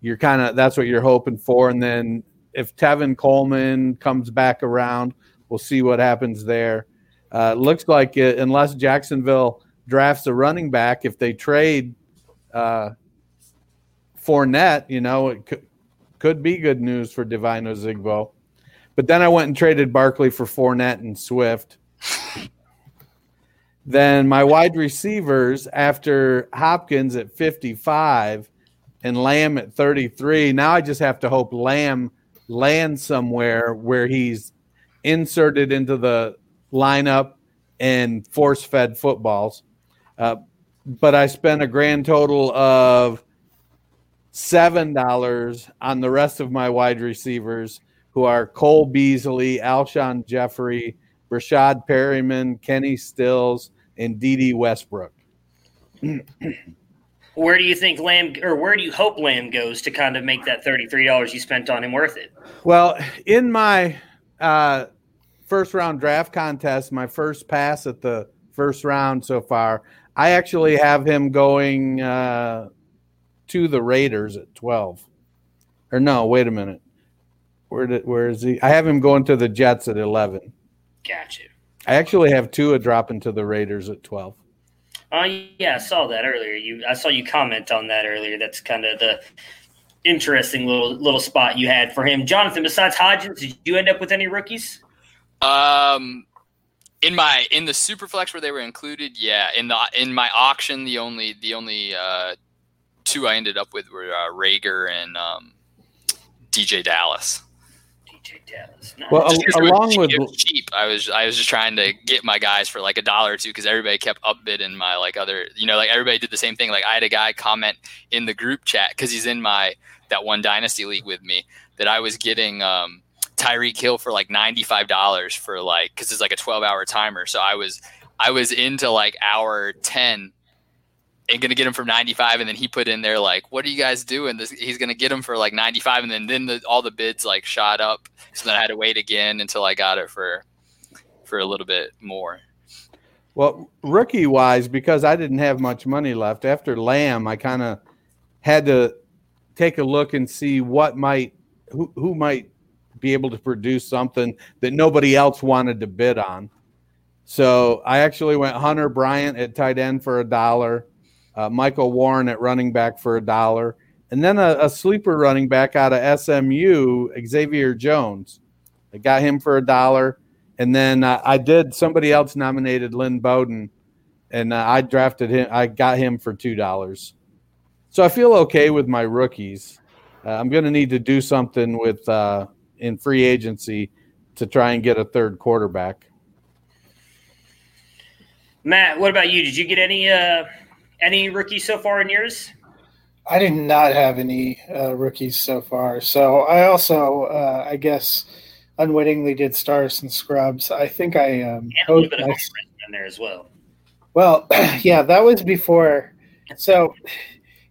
[0.00, 1.70] you're kind of that's what you're hoping for.
[1.70, 5.14] And then if Tevin Coleman comes back around,
[5.48, 6.86] we'll see what happens there.
[7.32, 11.94] Uh, looks like it, unless Jacksonville drafts a running back, if they trade
[12.52, 12.90] uh,
[14.24, 15.66] Fournette, you know, it could,
[16.18, 18.32] could be good news for Devine Ozigbo.
[18.96, 21.78] But then I went and traded Barkley for Fournette and Swift.
[23.86, 28.50] then my wide receivers after Hopkins at 55
[29.02, 30.52] and Lamb at 33.
[30.52, 32.10] Now I just have to hope Lamb
[32.50, 34.52] lands somewhere where he's
[35.04, 36.36] inserted into the
[36.72, 37.34] lineup
[37.78, 39.62] and force fed footballs.
[40.18, 40.36] Uh,
[40.84, 43.22] but I spent a grand total of
[44.32, 50.96] seven dollars on the rest of my wide receivers, who are Cole Beasley, Alshon Jeffery,
[51.30, 55.12] Breshad Perriman, Kenny Stills, and Dede Westbrook.
[57.34, 60.24] where do you think Lamb, or where do you hope Lamb goes to kind of
[60.24, 62.32] make that thirty-three dollars you spent on him worth it?
[62.64, 63.96] Well, in my
[64.40, 64.86] uh,
[65.46, 69.82] first round draft contest, my first pass at the first round so far,
[70.16, 72.68] I actually have him going uh,
[73.48, 75.04] to the Raiders at twelve.
[75.92, 76.82] Or no, wait a minute.
[77.68, 78.60] Where did where is he?
[78.60, 80.52] I have him going to the Jets at eleven.
[81.08, 81.44] Gotcha.
[81.86, 84.34] I actually have Tua dropping to the Raiders at twelve.
[85.12, 86.52] Uh, yeah, I saw that earlier.
[86.52, 88.38] You, I saw you comment on that earlier.
[88.38, 89.20] That's kind of the
[90.04, 92.62] interesting little little spot you had for him, Jonathan.
[92.62, 94.80] Besides Hodgins, did you end up with any rookies?
[95.42, 96.26] Um,
[97.02, 99.48] in my in the superflex where they were included, yeah.
[99.56, 102.36] In the in my auction, the only the only uh,
[103.04, 105.52] two I ended up with were uh, Reagor and um,
[106.52, 107.42] DeeJay Dallas.
[108.24, 108.94] DeeJay Dallas.
[108.98, 109.10] Nice.
[109.10, 112.24] Well, Just 'cause al- along with cheap, I was I was just trying to get
[112.24, 115.46] my guys for like a dollar or two because everybody kept upbidding my like other
[115.56, 116.70] you know like everybody did the same thing.
[116.70, 117.76] Like I had a guy comment
[118.10, 119.74] in the group chat because he's in my
[120.08, 121.44] that one dynasty league with me
[121.76, 123.02] that I was getting um,
[123.36, 126.84] Tyreek Hill for like ninety five dollars for like because it's like a twelve hour
[126.84, 127.26] timer.
[127.26, 127.80] So I was
[128.18, 130.32] I was into like hour ten
[131.30, 133.68] and gonna get him for 95 and then he put in there like what are
[133.68, 134.36] you guys doing?
[134.36, 137.24] This he's gonna get him for like 95 and then then the, all the bids
[137.24, 138.08] like shot up.
[138.32, 140.44] So then i had to wait again until i got it for
[141.24, 142.40] for a little bit more.
[143.34, 147.80] Well, rookie wise, because I didn't have much money left after Lamb, I kind of
[148.40, 148.96] had to
[149.54, 151.34] take a look and see what might
[151.70, 152.50] who who might
[152.98, 156.50] be able to produce something that nobody else wanted to bid on.
[157.24, 160.86] So I actually went Hunter Bryant at tight end for a dollar,
[161.36, 163.76] uh, Michael Warren at running back for a dollar,
[164.10, 168.40] and then a, a sleeper running back out of SMU, Xavier Jones.
[168.92, 170.18] I got him for a dollar.
[170.60, 171.74] And then uh, I did.
[171.74, 173.70] Somebody else nominated Lynn Bowden,
[174.30, 175.48] and uh, I drafted him.
[175.50, 177.14] I got him for two dollars.
[177.88, 179.80] So I feel okay with my rookies.
[180.22, 183.90] Uh, I'm going to need to do something with uh, in free agency
[184.34, 186.10] to try and get a third quarterback.
[188.62, 189.42] Matt, what about you?
[189.42, 190.44] Did you get any uh,
[191.02, 192.50] any rookies so far in yours?
[193.28, 196.00] I did not have any uh, rookies so far.
[196.00, 198.24] So I also, uh, I guess,
[198.78, 200.70] unwittingly did stars and scrubs.
[200.70, 202.34] I think I um, And a little bit of my-
[202.86, 203.50] in there as well.
[204.14, 204.46] Well,
[204.80, 206.12] yeah, that was before.
[206.56, 206.94] So,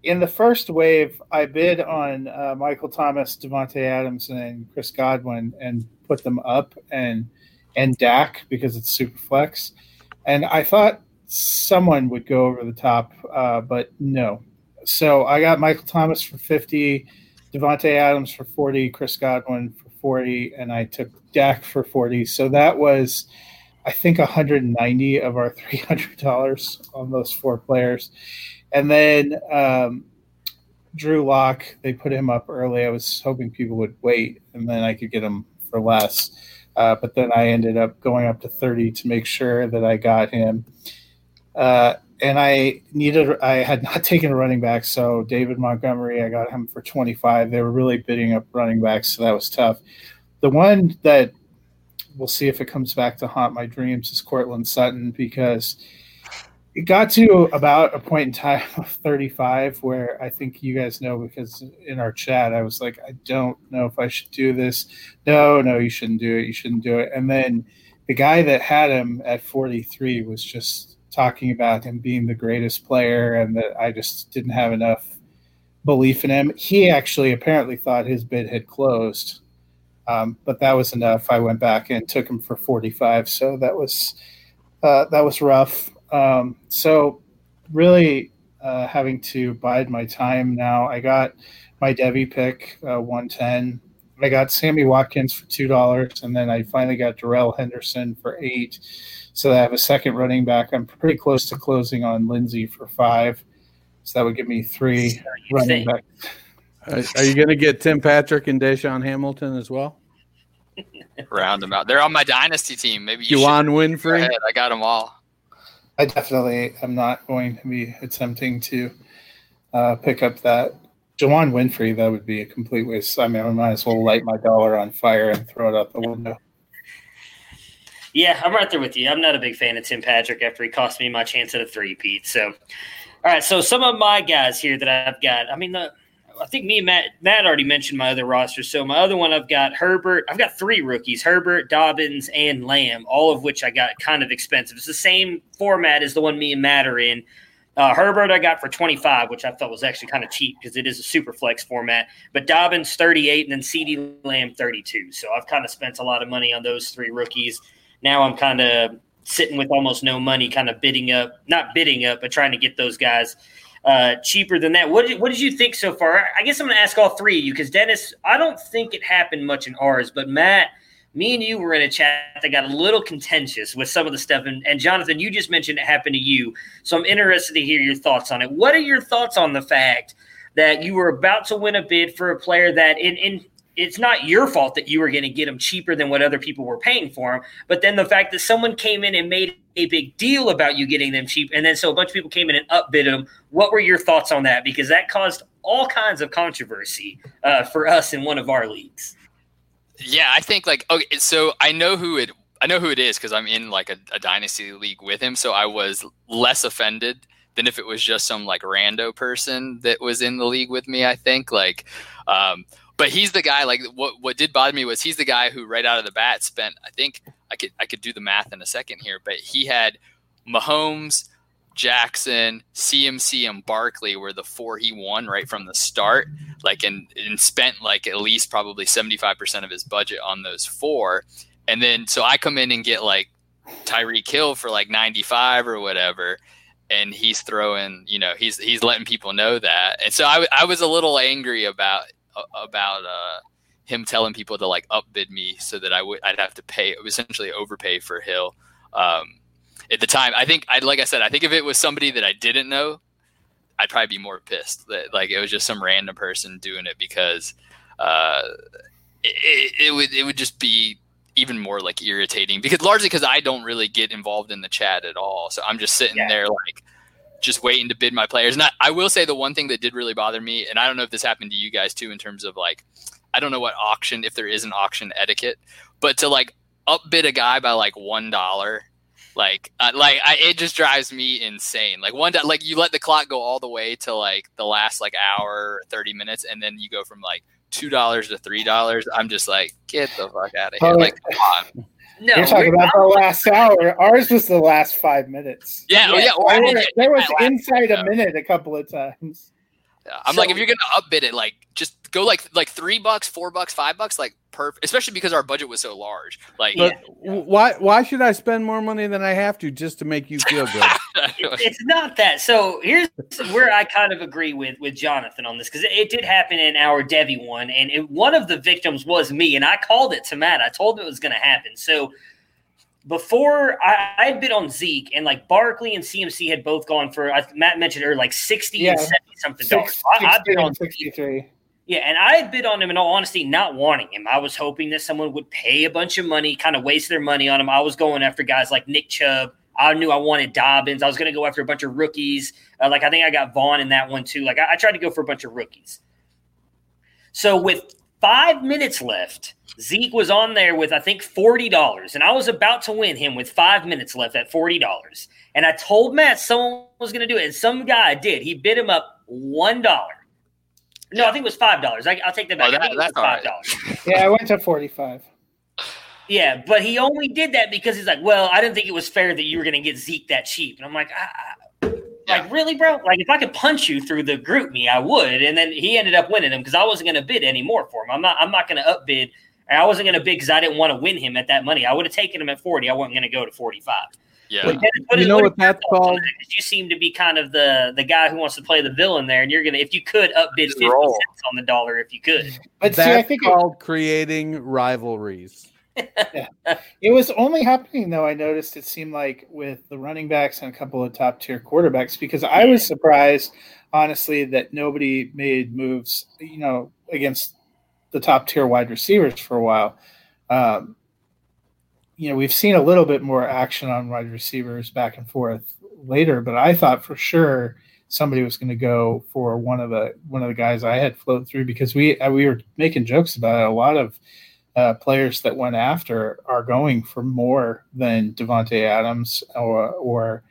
[0.03, 5.53] in the first wave, I bid on uh, Michael Thomas, Davante Adams, and Chris Godwin,
[5.59, 7.27] and put them up, and
[7.75, 9.73] and Dak because it's super flex,
[10.25, 14.43] and I thought someone would go over the top, uh, but no.
[14.83, 17.07] So I got Michael Thomas for fifty,
[17.53, 22.25] Davante Adams for forty, Chris Godwin for forty, and I took Dak for forty.
[22.25, 23.27] So that was.
[23.85, 28.11] I think 190 of our $300 on those four players.
[28.71, 30.03] And then um,
[30.95, 32.85] Drew Lock, they put him up early.
[32.85, 36.31] I was hoping people would wait and then I could get him for less.
[36.75, 39.97] Uh, but then I ended up going up to 30 to make sure that I
[39.97, 40.65] got him.
[41.55, 44.85] Uh, and I needed, I had not taken a running back.
[44.85, 47.51] So David Montgomery, I got him for 25.
[47.51, 49.09] They were really bidding up running backs.
[49.09, 49.79] So that was tough.
[50.41, 51.33] The one that
[52.17, 55.77] we'll see if it comes back to haunt my dreams is Courtland Sutton because
[56.75, 61.01] it got to about a point in time of 35 where I think you guys
[61.01, 64.53] know because in our chat I was like I don't know if I should do
[64.53, 64.87] this.
[65.25, 66.45] No, no, you shouldn't do it.
[66.45, 67.11] You shouldn't do it.
[67.15, 67.65] And then
[68.07, 72.85] the guy that had him at 43 was just talking about him being the greatest
[72.85, 75.05] player and that I just didn't have enough
[75.85, 76.53] belief in him.
[76.55, 79.41] He actually apparently thought his bid had closed.
[80.07, 81.27] Um, but that was enough.
[81.29, 83.29] I went back and took him for 45.
[83.29, 84.15] So that was
[84.81, 85.91] uh, that was rough.
[86.11, 87.21] Um, so
[87.71, 88.31] really
[88.61, 90.87] uh, having to bide my time now.
[90.87, 91.33] I got
[91.81, 93.79] my devy pick, uh, 110.
[94.21, 98.37] I got Sammy Watkins for two dollars, and then I finally got Darrell Henderson for
[98.41, 98.79] eight.
[99.39, 100.73] So I have a second running back.
[100.73, 103.41] I'm pretty close to closing on Lindsay for five.
[104.03, 105.11] So that would give me three
[105.49, 106.03] You running think.
[106.83, 107.13] backs.
[107.15, 109.97] Are, are you going to get Tim Patrick and DaeSean Hamilton as well?
[111.31, 114.17] round them out they're on my dynasty team maybe you Juwann should go Winfree.
[114.19, 114.31] ahead.
[114.47, 115.21] i got them all
[115.97, 118.91] I definitely am not going to be attempting to
[119.73, 120.73] uh, pick up that.
[121.17, 123.19] Juwann Winfree, that would be a complete waste.
[123.19, 125.91] I mean, I might as well light my dollar on fire and throw it out
[125.91, 126.37] the window.
[128.13, 129.07] Yeah, I'm right there with you.
[129.09, 131.61] I'm not a big fan of Tim Patrick after he cost me my chance at
[131.61, 132.25] a three, Pete.
[132.25, 132.53] So All
[133.31, 135.51] right, so some of my guys here that I've got.
[135.51, 135.91] I mean, the,
[136.41, 138.63] I think me and Matt Matt already mentioned my other roster.
[138.63, 140.25] So my other one, I've got Herbert.
[140.29, 143.05] I've got three rookies: Herbert, Dobbins, and Lamb.
[143.07, 144.77] All of which I got kind of expensive.
[144.77, 147.23] It's the same format as the one me and Matt are in.
[147.77, 150.75] Uh, Herbert I got for 25, which I thought was actually kind of cheap because
[150.75, 152.07] it is a super flex format.
[152.33, 155.13] But Dobbins 38 and then CeeDee Lamb 32.
[155.13, 157.61] So I've kind of spent a lot of money on those three rookies.
[158.01, 162.05] Now I'm kind of sitting with almost no money, kind of bidding up, not bidding
[162.05, 163.35] up, but trying to get those guys
[163.85, 164.89] uh, cheaper than that.
[164.89, 166.27] What did, what did you think so far?
[166.37, 168.93] I guess I'm going to ask all three of you because Dennis, I don't think
[168.93, 170.69] it happened much in ours, but Matt,
[171.13, 174.11] me and you were in a chat that got a little contentious with some of
[174.11, 174.45] the stuff.
[174.45, 176.53] And, and Jonathan, you just mentioned it happened to you.
[176.83, 178.51] So I'm interested to hear your thoughts on it.
[178.51, 180.15] What are your thoughts on the fact
[180.55, 183.45] that you were about to win a bid for a player that in, in
[183.75, 186.37] it's not your fault that you were going to get them cheaper than what other
[186.37, 187.41] people were paying for them.
[187.67, 190.85] But then the fact that someone came in and made a big deal about you
[190.85, 193.27] getting them cheap, and then so a bunch of people came in and upbid them.
[193.51, 194.63] What were your thoughts on that?
[194.63, 199.15] Because that caused all kinds of controversy uh, for us in one of our leagues.
[199.99, 203.17] Yeah, I think like okay, so I know who it I know who it is
[203.17, 207.25] because I'm in like a, a dynasty league with him, so I was less offended
[207.55, 210.87] than if it was just some like rando person that was in the league with
[210.87, 211.05] me.
[211.05, 211.85] I think like.
[212.27, 212.65] Um,
[212.99, 213.63] but he's the guy.
[213.63, 216.11] Like what what did bother me was he's the guy who right out of the
[216.11, 216.75] bat spent.
[216.85, 219.65] I think I could I could do the math in a second here, but he
[219.65, 219.97] had
[220.45, 221.29] Mahomes,
[221.73, 226.27] Jackson, CMC, and Barkley were the four he won right from the start.
[226.61, 230.43] Like and and spent like at least probably seventy five percent of his budget on
[230.43, 231.23] those four.
[231.69, 233.29] And then so I come in and get like
[233.85, 236.37] Tyreek Hill for like ninety five or whatever
[236.91, 239.97] and he's throwing, you know, he's he's letting people know that.
[240.03, 242.05] And so I, I was a little angry about
[242.55, 243.39] about uh,
[243.85, 246.95] him telling people to like upbid me so that I would I'd have to pay
[247.05, 248.55] essentially overpay for Hill.
[248.93, 249.39] Um,
[249.91, 252.11] at the time, I think I like I said, I think if it was somebody
[252.11, 253.01] that I didn't know,
[253.79, 256.97] I'd probably be more pissed that like it was just some random person doing it
[256.99, 257.53] because
[257.97, 258.41] uh,
[259.23, 260.99] it, it would it would just be
[261.35, 265.05] even more like irritating because largely because I don't really get involved in the chat
[265.05, 265.49] at all.
[265.49, 266.27] So I'm just sitting yeah.
[266.27, 266.83] there like
[267.41, 268.55] just waiting to bid my players.
[268.55, 270.87] And I, I, will say the one thing that did really bother me, and I
[270.87, 272.83] don't know if this happened to you guys too, in terms of like,
[273.33, 275.57] I don't know what auction, if there is an auction etiquette,
[275.99, 276.53] but to like
[276.87, 278.83] upbid a guy by like one dollar,
[279.35, 282.01] like, uh, like I, it just drives me insane.
[282.01, 284.99] Like one, like you let the clock go all the way to like the last
[284.99, 289.07] like hour, thirty minutes, and then you go from like two dollars to three dollars.
[289.13, 290.95] I'm just like, get the fuck out of here!
[290.95, 291.85] Like, come on.
[292.21, 293.99] No, you're talking about the last hour.
[294.01, 295.85] Ours was the last five minutes.
[295.89, 296.31] Yeah, yeah.
[296.37, 299.51] Well, I mean, there was inside a minute a couple of times.
[300.25, 301.58] I'm so, like, if you're gonna upbid it, like just
[302.11, 304.83] go like like three bucks, four bucks, five bucks, like perfect.
[304.83, 306.39] Especially because our budget was so large.
[306.57, 306.91] Like, yeah.
[307.21, 310.39] why why should I spend more money than I have to just to make you
[310.39, 310.83] feel good?
[311.39, 312.41] it's not that.
[312.41, 313.09] So here's
[313.51, 316.59] where I kind of agree with with Jonathan on this because it, it, did happen
[316.59, 320.13] in our devy one, and it, one of the victims was me, and I called
[320.13, 320.61] it to Matt.
[320.61, 321.75] I told him it was going to happen.
[321.75, 322.11] So
[323.07, 327.11] before I, I had been on Zeke and like Barkley and CMC had both gone
[327.11, 330.01] for Matt mentioned earlier like sixty yeah, and seventy something dollars.
[330.19, 331.47] I, I bid on sixty three.
[331.89, 334.27] Yeah, and I had bid on him in all honesty, not wanting him.
[334.31, 337.19] I was hoping that someone would pay a bunch of money, kind of waste their
[337.19, 337.67] money on him.
[337.67, 339.53] I was going after guys like Nick Chubb.
[339.75, 341.01] I knew I wanted Dobbins.
[341.01, 342.53] I was going to go after a bunch of rookies.
[342.79, 344.45] Uh, like I think I got Vaughn in that one too.
[344.45, 345.99] Like I, I tried to go for a bunch of rookies.
[347.31, 352.23] So with five minutes left, Zeke was on there with I think forty dollars, and
[352.23, 355.27] I was about to win him with five minutes left at forty dollars.
[355.55, 358.43] And I told Matt someone was going to do it, and some guy did.
[358.43, 360.18] He bid him up one dollar.
[361.11, 362.05] No, I think it was five dollars.
[362.05, 362.81] I'll take that oh, back.
[362.83, 363.75] Oh, that, that's five dollars.
[363.85, 363.99] Right.
[364.05, 365.23] yeah, I went to forty-five.
[366.27, 369.09] Yeah, but he only did that because he's like, well, I didn't think it was
[369.09, 371.09] fair that you were going to get Zeke that cheap, and I'm like,
[371.81, 371.89] yeah.
[372.27, 372.99] like really, bro?
[373.03, 375.41] Like if I could punch you through the GroupMe, I would.
[375.41, 378.03] And then he ended up winning him because I wasn't going to bid anymore for
[378.03, 378.11] him.
[378.11, 378.37] I'm not.
[378.39, 379.31] I'm not going to upbid.
[379.71, 381.85] I wasn't going to bid because I didn't want to win him at that money.
[381.85, 382.89] I would have taken him at forty.
[382.89, 384.07] I wasn't going to go to forty-five.
[384.49, 384.71] Yeah.
[385.15, 386.19] you know what that's called?
[386.49, 389.27] You seem to be kind of the the guy who wants to play the villain
[389.27, 391.11] there, and you're gonna if you could upbid fifty roll.
[391.11, 392.59] cents on the dollar if you could.
[392.79, 395.71] But that's see, I think called it, creating rivalries.
[396.33, 396.47] yeah.
[397.01, 398.25] It was only happening though.
[398.25, 401.59] I noticed it seemed like with the running backs and a couple of top tier
[401.59, 403.53] quarterbacks because I was surprised,
[403.93, 406.25] honestly, that nobody made moves.
[406.39, 407.55] You know, against
[408.11, 409.97] the top tier wide receivers for a while.
[410.49, 410.95] Um,
[412.19, 415.73] you know, we've seen a little bit more action on wide receivers back and forth
[416.05, 417.77] later, but I thought for sure
[418.09, 421.17] somebody was going to go for one of the one of the guys I had
[421.17, 423.69] flowed through because we uh, we were making jokes about it.
[423.69, 424.19] A lot of
[424.75, 430.43] uh, players that went after are going for more than Davante Adams or or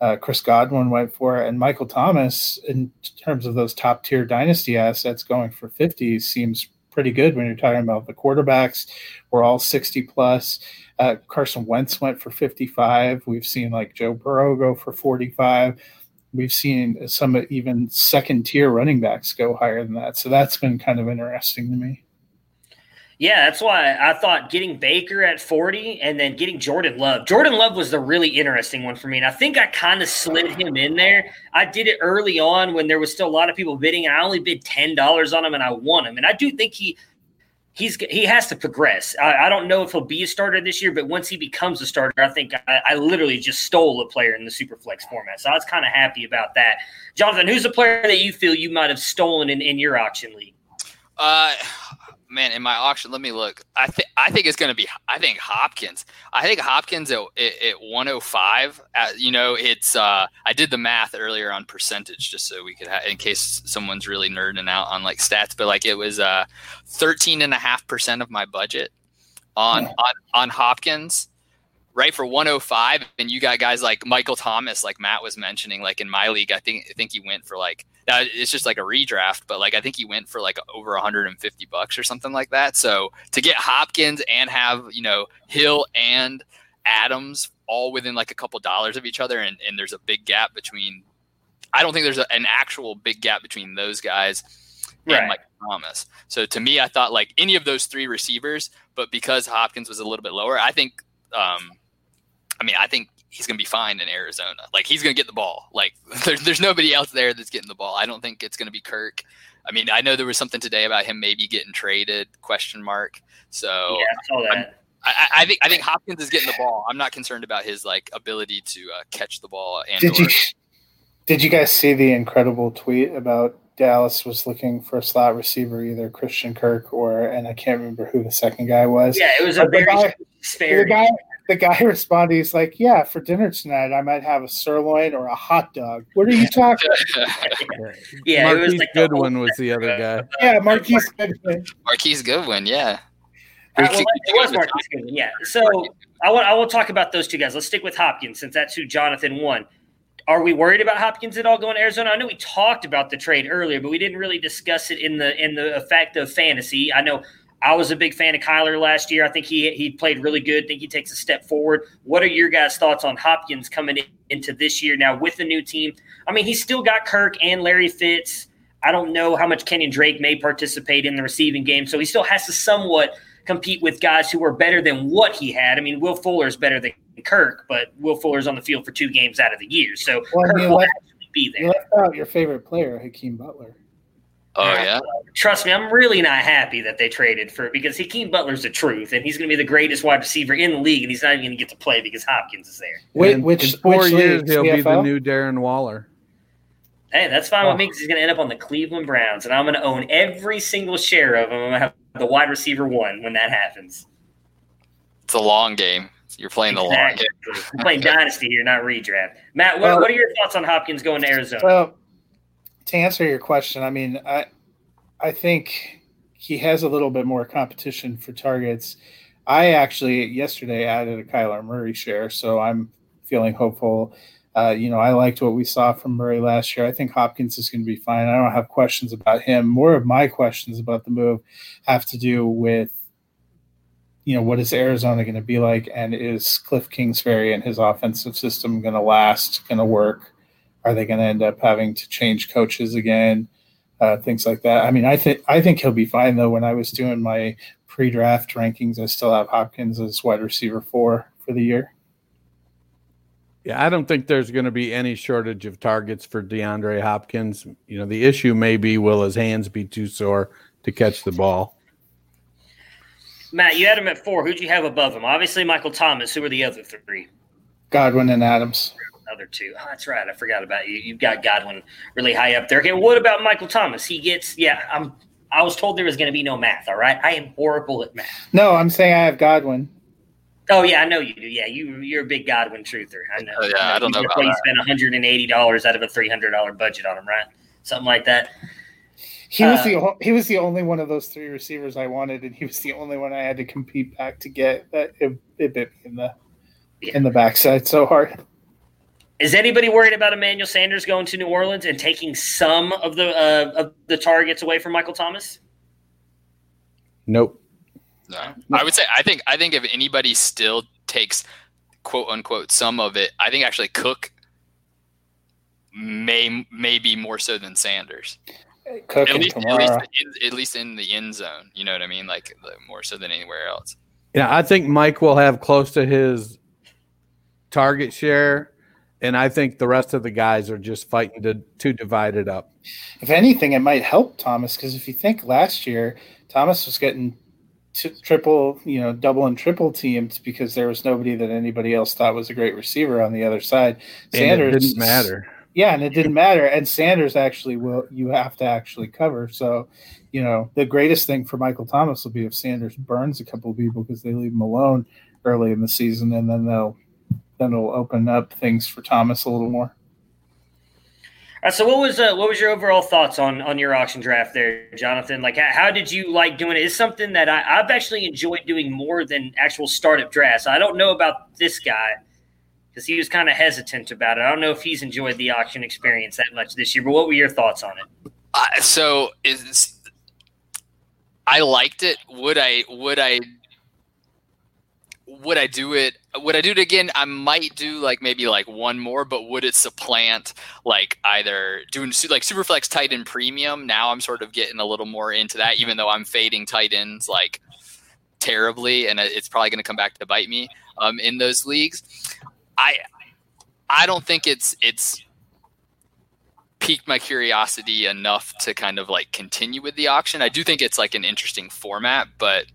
[0.00, 4.76] uh, Chris Godwin went for, and Michael Thomas, in terms of those top tier dynasty
[4.76, 8.88] assets, going for 50 seems pretty good when you're talking about the quarterbacks.
[9.32, 10.60] We're all 60 plus.
[10.98, 13.26] Uh, Carson Wentz went for 55.
[13.26, 15.80] We've seen like Joe Burrow go for 45.
[16.34, 20.16] We've seen some even second tier running backs go higher than that.
[20.16, 22.04] So that's been kind of interesting to me.
[23.20, 27.26] Yeah, that's why I thought getting Baker at 40 and then getting Jordan Love.
[27.26, 29.16] Jordan Love was the really interesting one for me.
[29.16, 31.32] And I think I kind of slid him in there.
[31.52, 34.14] I did it early on when there was still a lot of people bidding, and
[34.14, 36.16] I only bid $10 on him and I won him.
[36.16, 36.96] And I do think he
[37.78, 39.14] he's he has to progress.
[39.22, 41.80] I, I don't know if he'll be a starter this year, but once he becomes
[41.80, 45.40] a starter, I think I, I literally just stole a player in the Superflex format.
[45.40, 46.78] So I was kind of happy about that.
[47.14, 50.34] Jonathan, who's a player that you feel you might have stolen in, in your auction
[50.34, 50.54] league?
[51.16, 51.54] Uh
[52.30, 53.62] man, in my auction, let me look.
[53.76, 54.88] I think I think it's going to be.
[55.08, 56.04] I think Hopkins.
[56.32, 58.82] I think Hopkins at, at 105.
[58.94, 59.96] At, uh, you know, it's.
[59.96, 63.62] Uh, I did the math earlier on percentage just so we could, have, in case
[63.64, 66.44] someone's really nerding out on like stats, but like it was uh,
[66.86, 68.90] 13 and a half percent of my budget
[69.56, 69.88] on yeah.
[69.98, 71.28] on on Hopkins
[71.98, 76.00] right for 105 and you got guys like michael thomas like matt was mentioning like
[76.00, 78.78] in my league i think i think he went for like now it's just like
[78.78, 82.32] a redraft but like i think he went for like over 150 bucks or something
[82.32, 86.44] like that so to get hopkins and have you know hill and
[86.86, 90.24] adams all within like a couple dollars of each other and, and there's a big
[90.24, 91.02] gap between
[91.74, 94.44] i don't think there's a, an actual big gap between those guys
[95.04, 95.18] right.
[95.18, 96.06] and Mike Thomas.
[96.28, 99.98] So to me, I thought like any of those three receivers, but because Hopkins was
[99.98, 101.72] a little bit lower, I think um,
[102.60, 104.62] I mean, I think he's going to be fine in Arizona.
[104.72, 105.68] Like he's going to get the ball.
[105.72, 105.94] Like
[106.24, 107.94] there's there's nobody else there that's getting the ball.
[107.94, 109.22] I don't think it's going to be Kirk.
[109.66, 112.28] I mean, I know there was something today about him maybe getting traded?
[112.40, 113.20] Question mark.
[113.50, 114.74] So yeah, I saw that.
[115.04, 116.84] I, I, think I think Hopkins is getting the ball.
[116.88, 119.84] I'm not concerned about his like ability to uh, catch the ball.
[119.90, 120.26] And did you
[121.26, 125.84] did you guys see the incredible tweet about Dallas was looking for a slot receiver,
[125.84, 129.16] either Christian Kirk or and I can't remember who the second guy was.
[129.18, 130.14] Yeah, it was a very guy,
[130.58, 131.08] the guy,
[131.48, 135.26] the guy responded, he's like, "Yeah, for dinner tonight, I might have a sirloin or
[135.26, 136.90] a hot dog." What are you talking?
[138.26, 140.22] yeah, Marquise it was like Goodwin was the other guy.
[140.40, 141.64] Yeah, Marquise Goodwin.
[141.84, 143.00] Marquise Goodwin, yeah.
[143.76, 145.30] Uh, well, it was Marquise Goodwin, yeah.
[145.44, 145.62] So
[146.22, 147.54] I want I will talk about those two guys.
[147.54, 149.66] Let's stick with Hopkins since that's who Jonathan won.
[150.26, 152.10] Are we worried about Hopkins at all going to Arizona?
[152.10, 155.16] I know we talked about the trade earlier, but we didn't really discuss it in
[155.16, 156.92] the in the effect of fantasy.
[156.92, 157.22] I know
[157.62, 159.24] I was a big fan of Kyler last year.
[159.24, 160.64] I think he he played really good.
[160.64, 161.82] I think he takes a step forward.
[162.04, 165.44] What are your guys' thoughts on Hopkins coming in, into this year now with the
[165.44, 165.94] new team?
[166.26, 168.46] I mean, he's still got Kirk and Larry Fitz.
[168.84, 172.04] I don't know how much Kenyan Drake may participate in the receiving game, so he
[172.04, 175.78] still has to somewhat compete with guys who are better than what he had.
[175.78, 176.92] I mean, Will Fuller is better than
[177.24, 180.22] Kirk, but Will Fuller's on the field for two games out of the year, so
[180.32, 181.62] well, Kirk will left, actually be there.
[181.62, 183.74] You left out your favorite player, Hakeem Butler.
[184.58, 184.98] Oh yeah.
[185.34, 189.12] Trust me, I'm really not happy that they traded for because Hakeem Butler's the truth,
[189.12, 191.34] and he's going to be the greatest wide receiver in the league, and he's not
[191.34, 193.00] even going to get to play because Hopkins is there.
[193.14, 194.74] Wait, which in four which years he'll CFL?
[194.76, 196.08] be the new Darren Waller.
[197.12, 197.70] Hey, that's fine oh.
[197.70, 199.76] with me because he's going to end up on the Cleveland Browns, and I'm going
[199.76, 201.54] to own every single share of him.
[201.54, 204.06] I'm going to have the wide receiver one when that happens.
[205.22, 206.10] It's a long game.
[206.36, 207.26] You're playing the long game.
[207.74, 209.36] I'm playing dynasty here, not redraft.
[209.54, 211.60] Matt, what, well, what are your thoughts on Hopkins going to Arizona?
[211.64, 211.97] Well,
[212.88, 214.46] to answer your question, I mean, I
[215.20, 216.00] I think
[216.32, 218.96] he has a little bit more competition for targets.
[219.46, 222.90] I actually yesterday added a Kyler Murray share, so I'm
[223.24, 224.14] feeling hopeful.
[224.56, 226.86] Uh, you know, I liked what we saw from Murray last year.
[226.86, 228.26] I think Hopkins is going to be fine.
[228.26, 229.66] I don't have questions about him.
[229.66, 231.40] More of my questions about the move
[231.86, 232.90] have to do with,
[234.24, 237.78] you know, what is Arizona going to be like, and is Cliff Kingsbury and his
[237.78, 240.32] offensive system going to last, going to work?
[240.84, 243.48] Are they going to end up having to change coaches again?
[244.00, 244.84] Uh, things like that.
[244.84, 246.50] I mean, I think I think he'll be fine though.
[246.50, 247.56] When I was doing my
[247.88, 251.92] pre-draft rankings, I still have Hopkins as wide receiver four for the year.
[253.64, 257.66] Yeah, I don't think there's going to be any shortage of targets for DeAndre Hopkins.
[257.88, 260.50] You know, the issue may be will his hands be too sore
[260.84, 261.76] to catch the ball.
[263.52, 264.46] Matt, you had him at four.
[264.46, 265.24] Who'd you have above him?
[265.24, 266.32] Obviously, Michael Thomas.
[266.32, 267.28] Who were the other three?
[267.90, 268.94] Godwin and Adams
[269.32, 269.74] other two.
[269.78, 270.28] Oh, that's right.
[270.28, 270.94] I forgot about you.
[270.94, 271.82] You've got Godwin
[272.14, 272.80] really high up there.
[272.80, 274.04] Okay, what about Michael Thomas?
[274.04, 274.82] He gets yeah.
[274.92, 275.12] I'm.
[275.50, 276.88] I was told there was going to be no math.
[276.88, 278.48] All right, I am horrible at math.
[278.52, 279.88] No, I'm saying I have Godwin.
[280.70, 281.46] Oh yeah, I know you do.
[281.46, 283.22] Yeah, you you're a big Godwin truther.
[283.36, 283.52] I know.
[283.58, 286.50] Oh, yeah, I, I don't know about you spent 180 dollars out of a 300
[286.50, 287.46] dollar budget on him, right?
[287.82, 288.50] Something like that.
[289.50, 292.42] He was uh, the he was the only one of those three receivers I wanted,
[292.42, 294.90] and he was the only one I had to compete back to get.
[294.92, 296.34] That it, it bit me in the
[297.00, 297.16] yeah.
[297.16, 298.38] in the backside so hard.
[299.40, 303.30] Is anybody worried about Emmanuel Sanders going to New Orleans and taking some of the
[303.36, 305.60] uh, of the targets away from Michael Thomas?
[307.26, 307.62] Nope.
[308.28, 308.54] No.
[308.72, 311.44] I would say I think I think if anybody still takes
[312.02, 314.32] quote unquote some of it, I think actually Cook
[315.92, 318.38] may maybe more so than Sanders.
[319.06, 321.70] Cook At and least, at, least in, at least in the end zone.
[321.74, 322.26] You know what I mean?
[322.26, 322.56] Like
[322.88, 323.96] more so than anywhere else.
[324.34, 326.58] Yeah, I think Mike will have close to his
[327.70, 328.72] target share,
[329.20, 332.48] and I think the rest of the guys are just fighting to to divide it
[332.48, 332.72] up.
[333.20, 336.16] If anything, it might help Thomas because if you think last year,
[336.48, 337.36] Thomas was getting
[337.92, 342.14] t- triple, you know, double and triple teamed because there was nobody that anybody else
[342.14, 343.98] thought was a great receiver on the other side.
[344.32, 345.48] And it didn't matter.
[345.74, 346.66] Yeah, and it didn't matter.
[346.66, 348.04] And Sanders actually will.
[348.10, 349.48] You have to actually cover.
[349.48, 349.88] So,
[350.32, 353.70] you know, the greatest thing for Michael Thomas will be if Sanders burns a couple
[353.70, 355.06] of people because they leave him alone
[355.44, 356.96] early in the season, and then they'll
[357.58, 359.94] then it'll open up things for Thomas a little more.
[361.60, 364.20] All right, so what was uh, what was your overall thoughts on on your auction
[364.20, 365.42] draft there, Jonathan?
[365.42, 366.76] Like, how, how did you like doing?
[366.76, 370.68] It's something that I, I've actually enjoyed doing more than actual startup drafts.
[370.68, 372.12] I don't know about this guy
[372.92, 374.42] because he was kind of hesitant about it.
[374.42, 377.02] I don't know if he's enjoyed the auction experience that much this year.
[377.02, 378.32] But what were your thoughts on it?
[378.54, 379.98] Uh, so is
[381.48, 382.18] I liked it.
[382.28, 382.84] Would I?
[382.88, 383.40] Would I?
[385.26, 386.17] Would I do it?
[386.42, 387.10] Would I do it again?
[387.14, 392.12] I might do like maybe like one more, but would it supplant like either doing
[392.30, 393.86] like Superflex tight end premium?
[393.86, 396.92] Now I'm sort of getting a little more into that, even though I'm fading tight
[396.92, 397.60] ends like
[398.40, 400.68] terribly, and it's probably going to come back to bite me
[400.98, 402.02] um, in those leagues.
[402.76, 402.96] I
[403.90, 405.22] I don't think it's it's
[406.78, 410.42] piqued my curiosity enough to kind of like continue with the auction.
[410.42, 412.66] I do think it's like an interesting format, but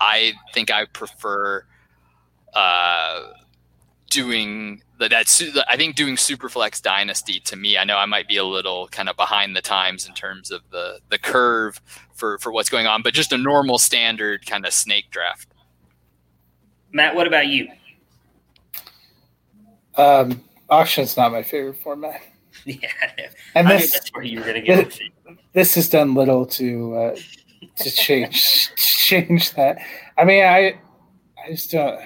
[0.00, 1.64] I think I prefer
[2.54, 3.32] uh,
[4.10, 5.10] doing that.
[5.10, 7.78] That's I think doing Superflex Dynasty to me.
[7.78, 10.62] I know I might be a little kind of behind the times in terms of
[10.70, 11.80] the the curve
[12.14, 15.48] for for what's going on, but just a normal standard kind of snake draft.
[16.92, 17.68] Matt, what about you?
[19.96, 22.20] Um, auction's not my favorite format,
[22.64, 22.88] Yeah,
[23.54, 24.86] and I knew this that's where you were going to get.
[24.86, 25.38] with it.
[25.52, 27.16] this has done little to uh,
[27.76, 29.78] to change change that.
[30.18, 30.78] I mean, I
[31.44, 32.00] I just don't.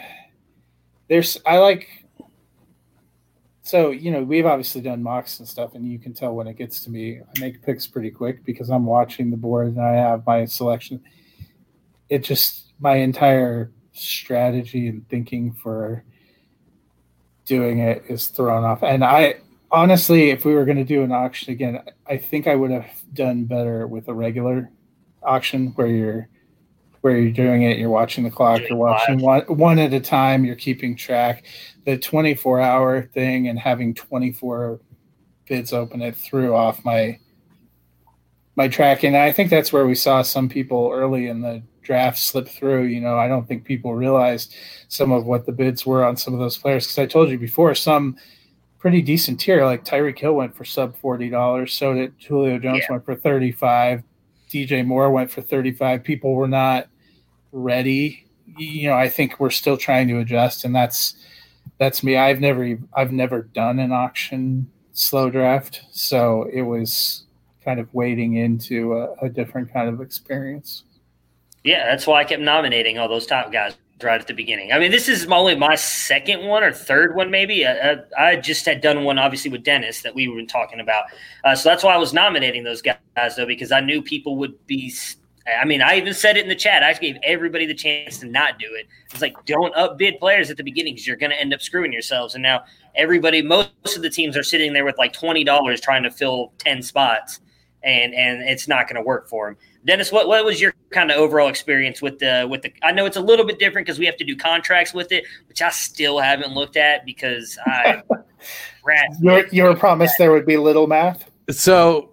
[1.08, 1.88] There's I like.
[3.62, 6.56] So you know we've obviously done mocks and stuff, and you can tell when it
[6.56, 7.20] gets to me.
[7.20, 11.02] I make picks pretty quick because I'm watching the board and I have my selection.
[12.08, 16.04] It just my entire strategy and thinking for
[17.46, 19.36] doing it is thrown off, and I
[19.70, 22.86] honestly, if we were going to do an auction again, I think I would have
[23.12, 24.70] done better with a regular
[25.22, 26.28] auction where you're
[27.04, 30.42] where you're doing it, you're watching the clock, you're watching one, one at a time,
[30.42, 31.44] you're keeping track.
[31.84, 34.80] The 24 hour thing and having 24
[35.46, 37.18] bids open it threw off my
[38.56, 39.08] my tracking.
[39.08, 42.84] And I think that's where we saw some people early in the draft slip through.
[42.84, 44.54] You know, I don't think people realized
[44.88, 47.36] some of what the bids were on some of those players because I told you
[47.38, 48.16] before some
[48.78, 49.62] pretty decent tier.
[49.66, 51.74] Like Tyreek Hill went for sub forty dollars.
[51.74, 52.92] So did Julio Jones Yeah.
[52.92, 54.02] went for thirty five.
[54.48, 56.02] DJ Moore went for thirty five.
[56.02, 56.88] People were not
[57.54, 58.26] ready.
[58.58, 61.14] You know, I think we're still trying to adjust, and that's
[61.78, 62.16] that's me.
[62.16, 67.24] I've never I've never done an auction slow draft, so it was
[67.64, 70.84] kind of wading into a, a different kind of experience.
[71.64, 74.72] Yeah, that's why I kept nominating all those top guys right at the beginning.
[74.72, 77.66] I mean, this is only my second one or third one, maybe.
[77.66, 81.04] I, I, just had done one, obviously, with Dennis that we were talking about.
[81.44, 82.98] Uh, so that's why I was nominating those guys,
[83.36, 84.92] though, because I knew people would be.
[85.46, 86.82] I mean, I even said it in the chat.
[86.82, 88.86] I gave everybody the chance to not do it.
[89.12, 91.92] It's like, don't upbid players at the beginning because you're going to end up screwing
[91.92, 92.34] yourselves.
[92.34, 92.64] And now
[92.94, 96.82] everybody, most of the teams are sitting there with like $20 trying to fill 10
[96.82, 97.40] spots,
[97.82, 99.58] and, and it's not going to work for them.
[99.84, 102.72] Dennis, what, what was your kind of overall experience with the with the?
[102.82, 105.24] I know it's a little bit different because we have to do contracts with it,
[105.46, 108.02] which I still haven't looked at because I
[108.84, 109.08] rat.
[109.20, 111.30] You were, you were promised there would be little math.
[111.50, 112.12] So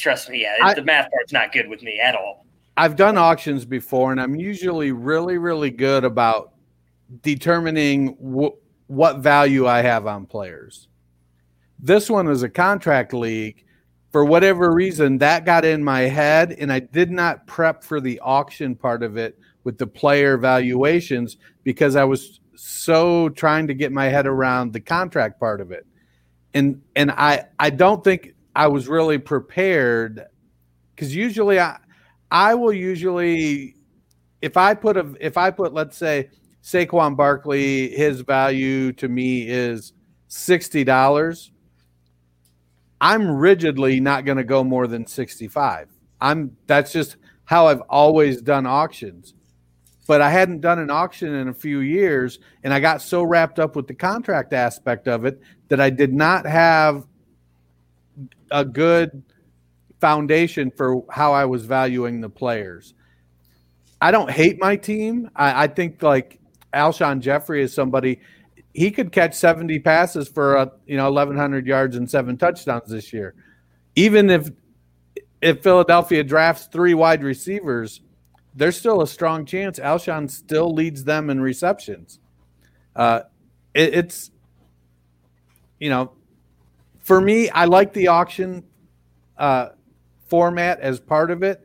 [0.00, 2.44] Trust me, yeah, I- the math part's not good with me at all.
[2.76, 6.54] I've done auctions before, and I'm usually really, really good about
[7.22, 8.56] determining wh-
[8.90, 10.88] what value I have on players.
[11.78, 13.64] This one is a contract league.
[14.10, 18.20] For whatever reason, that got in my head, and I did not prep for the
[18.20, 23.90] auction part of it with the player valuations because I was so trying to get
[23.90, 25.86] my head around the contract part of it.
[26.54, 30.24] And and I I don't think I was really prepared
[30.94, 31.78] because usually I
[32.34, 33.76] I will usually
[34.42, 36.30] if I put a if I put let's say
[36.64, 39.92] Saquon Barkley, his value to me is
[40.30, 41.50] $60,
[43.00, 45.88] I'm rigidly not going to go more than 65.
[46.20, 49.34] I'm that's just how I've always done auctions.
[50.08, 53.60] But I hadn't done an auction in a few years and I got so wrapped
[53.60, 57.06] up with the contract aspect of it that I did not have
[58.50, 59.22] a good
[60.04, 62.92] foundation for how I was valuing the players.
[64.02, 65.30] I don't hate my team.
[65.34, 66.38] I, I think like
[66.74, 68.20] Alshon Jeffery is somebody
[68.74, 73.14] he could catch 70 passes for a, you know 1100 yards and seven touchdowns this
[73.14, 73.34] year.
[73.96, 74.50] Even if
[75.40, 78.02] if Philadelphia drafts three wide receivers,
[78.54, 82.18] there's still a strong chance Alshon still leads them in receptions.
[82.94, 83.20] Uh,
[83.72, 84.30] it, it's
[85.78, 86.12] you know,
[86.98, 88.64] for me, I like the auction
[89.38, 89.68] uh,
[90.34, 91.64] format as part of it.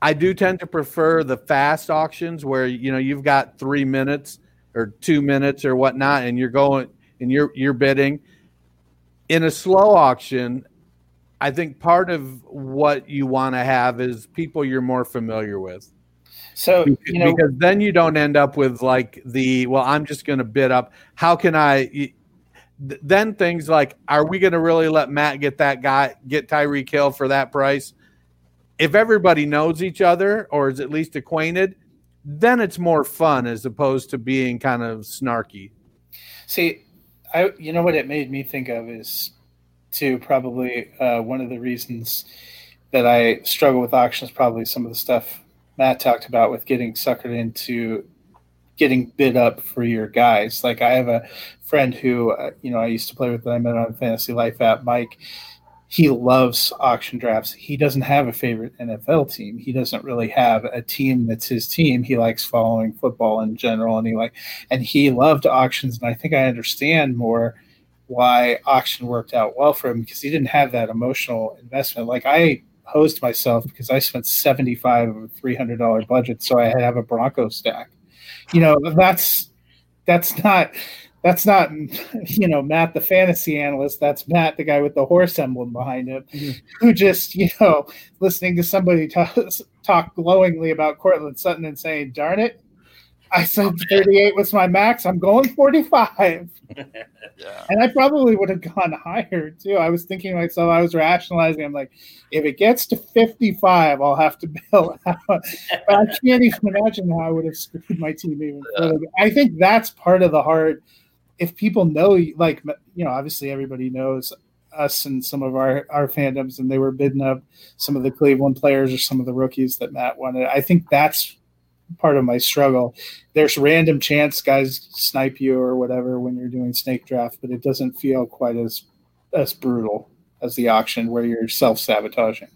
[0.00, 4.38] I do tend to prefer the fast auctions where you know you've got three minutes
[4.74, 6.88] or two minutes or whatnot, and you're going
[7.20, 8.20] and you're you're bidding.
[9.28, 10.64] In a slow auction,
[11.42, 15.92] I think part of what you want to have is people you're more familiar with.
[16.54, 20.24] So you know, because then you don't end up with like the well, I'm just
[20.24, 20.94] going to bid up.
[21.16, 22.14] How can I?
[22.80, 26.88] Then things like, are we going to really let Matt get that guy, get Tyreek
[26.88, 27.92] Hill for that price?
[28.78, 31.76] If everybody knows each other or is at least acquainted,
[32.24, 35.70] then it's more fun as opposed to being kind of snarky.
[36.46, 36.84] See,
[37.32, 39.32] I you know what it made me think of is
[39.92, 42.24] to probably uh, one of the reasons
[42.92, 45.40] that I struggle with auctions probably some of the stuff
[45.78, 48.08] Matt talked about with getting suckered into
[48.80, 50.64] getting bid up for your guys.
[50.64, 51.28] Like I have a
[51.62, 54.32] friend who uh, you know I used to play with that I met on Fantasy
[54.32, 55.16] Life app, Mike
[55.90, 57.52] he loves auction drafts.
[57.52, 59.58] He doesn't have a favorite NFL team.
[59.58, 62.04] He doesn't really have a team that's his team.
[62.04, 64.32] He likes following football in general, and he like,
[64.70, 65.98] and he loved auctions.
[65.98, 67.56] And I think I understand more
[68.06, 72.06] why auction worked out well for him because he didn't have that emotional investment.
[72.06, 76.40] Like I hosed myself because I spent seventy five of a three hundred dollar budget,
[76.40, 77.90] so I have a Bronco stack.
[78.52, 79.50] You know, that's
[80.06, 80.72] that's not
[81.22, 81.70] that's not
[82.24, 84.00] you know Matt the fantasy analyst.
[84.00, 86.58] That's Matt the guy with the horse emblem behind him, mm-hmm.
[86.80, 87.86] who just you know
[88.20, 89.36] listening to somebody talk,
[89.82, 92.60] talk glowingly about Courtland Sutton and saying, "Darn it,
[93.32, 95.06] I said 38 was my max.
[95.06, 97.64] I'm going 45." yeah.
[97.68, 99.76] And I probably would have gone higher too.
[99.76, 101.64] I was thinking myself, I was rationalizing.
[101.64, 101.92] I'm like,
[102.32, 105.18] if it gets to 55, I'll have to bail out.
[105.28, 105.42] but
[105.88, 108.98] I can't even imagine how I would have screwed my team even further.
[109.18, 110.82] I think that's part of the hard
[111.40, 112.62] if people know, like
[112.94, 114.32] you know, obviously everybody knows
[114.76, 117.42] us and some of our our fandoms, and they were bidding up
[117.76, 120.46] some of the Cleveland players or some of the rookies that Matt wanted.
[120.46, 121.36] I think that's
[121.98, 122.94] part of my struggle.
[123.34, 127.62] There's random chance guys snipe you or whatever when you're doing snake draft, but it
[127.62, 128.84] doesn't feel quite as
[129.32, 130.10] as brutal
[130.42, 132.48] as the auction where you're self sabotaging.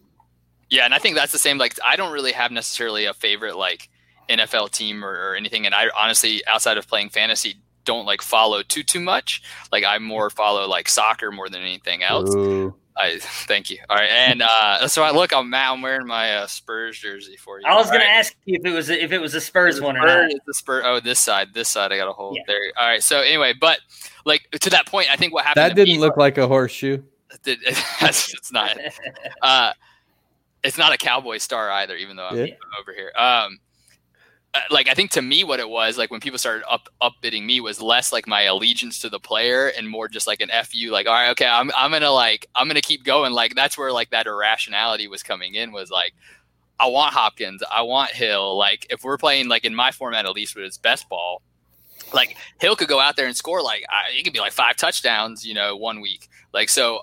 [0.70, 1.58] Yeah, and I think that's the same.
[1.58, 3.90] Like, I don't really have necessarily a favorite like
[4.28, 8.62] NFL team or, or anything, and I honestly, outside of playing fantasy, don't like follow
[8.62, 9.42] too too much.
[9.70, 12.34] Like I more follow like soccer more than anything else.
[12.34, 12.74] Ooh.
[12.96, 13.78] I thank you.
[13.88, 15.32] All right, and uh, so I look.
[15.32, 15.72] I'm Matt.
[15.72, 17.66] I'm wearing my uh, Spurs jersey for you.
[17.66, 18.06] I was going right?
[18.06, 20.30] to ask you if it was if it was a Spurs one or not.
[20.46, 20.84] The Spurs.
[20.86, 21.54] Oh, this side.
[21.54, 21.92] This side.
[21.92, 22.42] I got a hold yeah.
[22.46, 22.60] there.
[22.78, 23.02] All right.
[23.02, 23.80] So anyway, but
[24.24, 25.70] like to that point, I think what happened.
[25.70, 27.02] That didn't look like a horseshoe.
[27.44, 28.76] It, it, it's not.
[29.42, 29.72] Uh,
[30.62, 32.54] it's not a cowboy star either, even though I'm yeah.
[32.80, 33.12] over here.
[33.16, 33.58] Um,
[34.54, 37.44] Uh, like I think to me what it was like when people started up upbidding
[37.44, 40.92] me was less like my allegiance to the player and more just like an fu
[40.92, 43.32] like all right okay I'm I'm gonna like I'm gonna keep going.
[43.32, 46.14] Like that's where like that irrationality was coming in was like
[46.78, 50.32] I want Hopkins I want Hill like if we're playing like in my format at
[50.32, 51.42] least with his best ball
[52.12, 54.76] like Hill could go out there and score like I, it could be like five
[54.76, 56.28] touchdowns you know one week.
[56.52, 57.00] Like so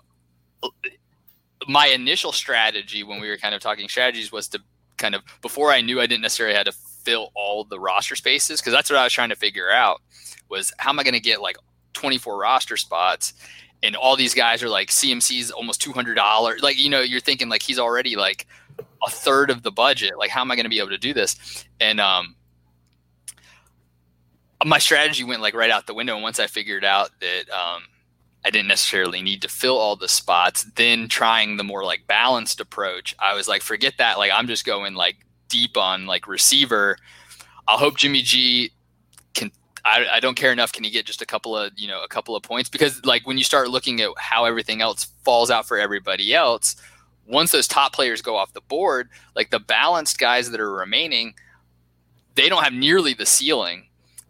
[1.68, 4.60] my initial strategy when we were kind of talking strategies was to
[4.98, 6.74] kind of before I knew I didn't necessarily had to
[7.04, 10.02] fill all the roster spaces because that's what I was trying to figure out
[10.50, 11.58] was how am I going to get like
[11.94, 13.34] 24 roster spots
[13.84, 17.62] and all these guys are like CMC's almost $200 like you know you're thinking like
[17.62, 18.48] he's already like
[19.06, 21.14] a third of the budget like how am I going to be able to do
[21.14, 22.36] this and um
[24.64, 27.84] my strategy went like right out the window and once I figured out that um
[28.44, 30.64] I didn't necessarily need to fill all the spots.
[30.76, 34.18] Then trying the more like balanced approach, I was like, forget that.
[34.18, 35.18] Like I'm just going like
[35.52, 36.98] deep on like receiver.
[37.68, 38.72] I'll hope Jimmy G
[39.34, 39.52] can.
[39.84, 40.72] I, I don't care enough.
[40.72, 42.70] Can he get just a couple of you know a couple of points?
[42.70, 46.76] Because like when you start looking at how everything else falls out for everybody else,
[47.28, 51.34] once those top players go off the board, like the balanced guys that are remaining,
[52.36, 53.88] they don't have nearly the ceiling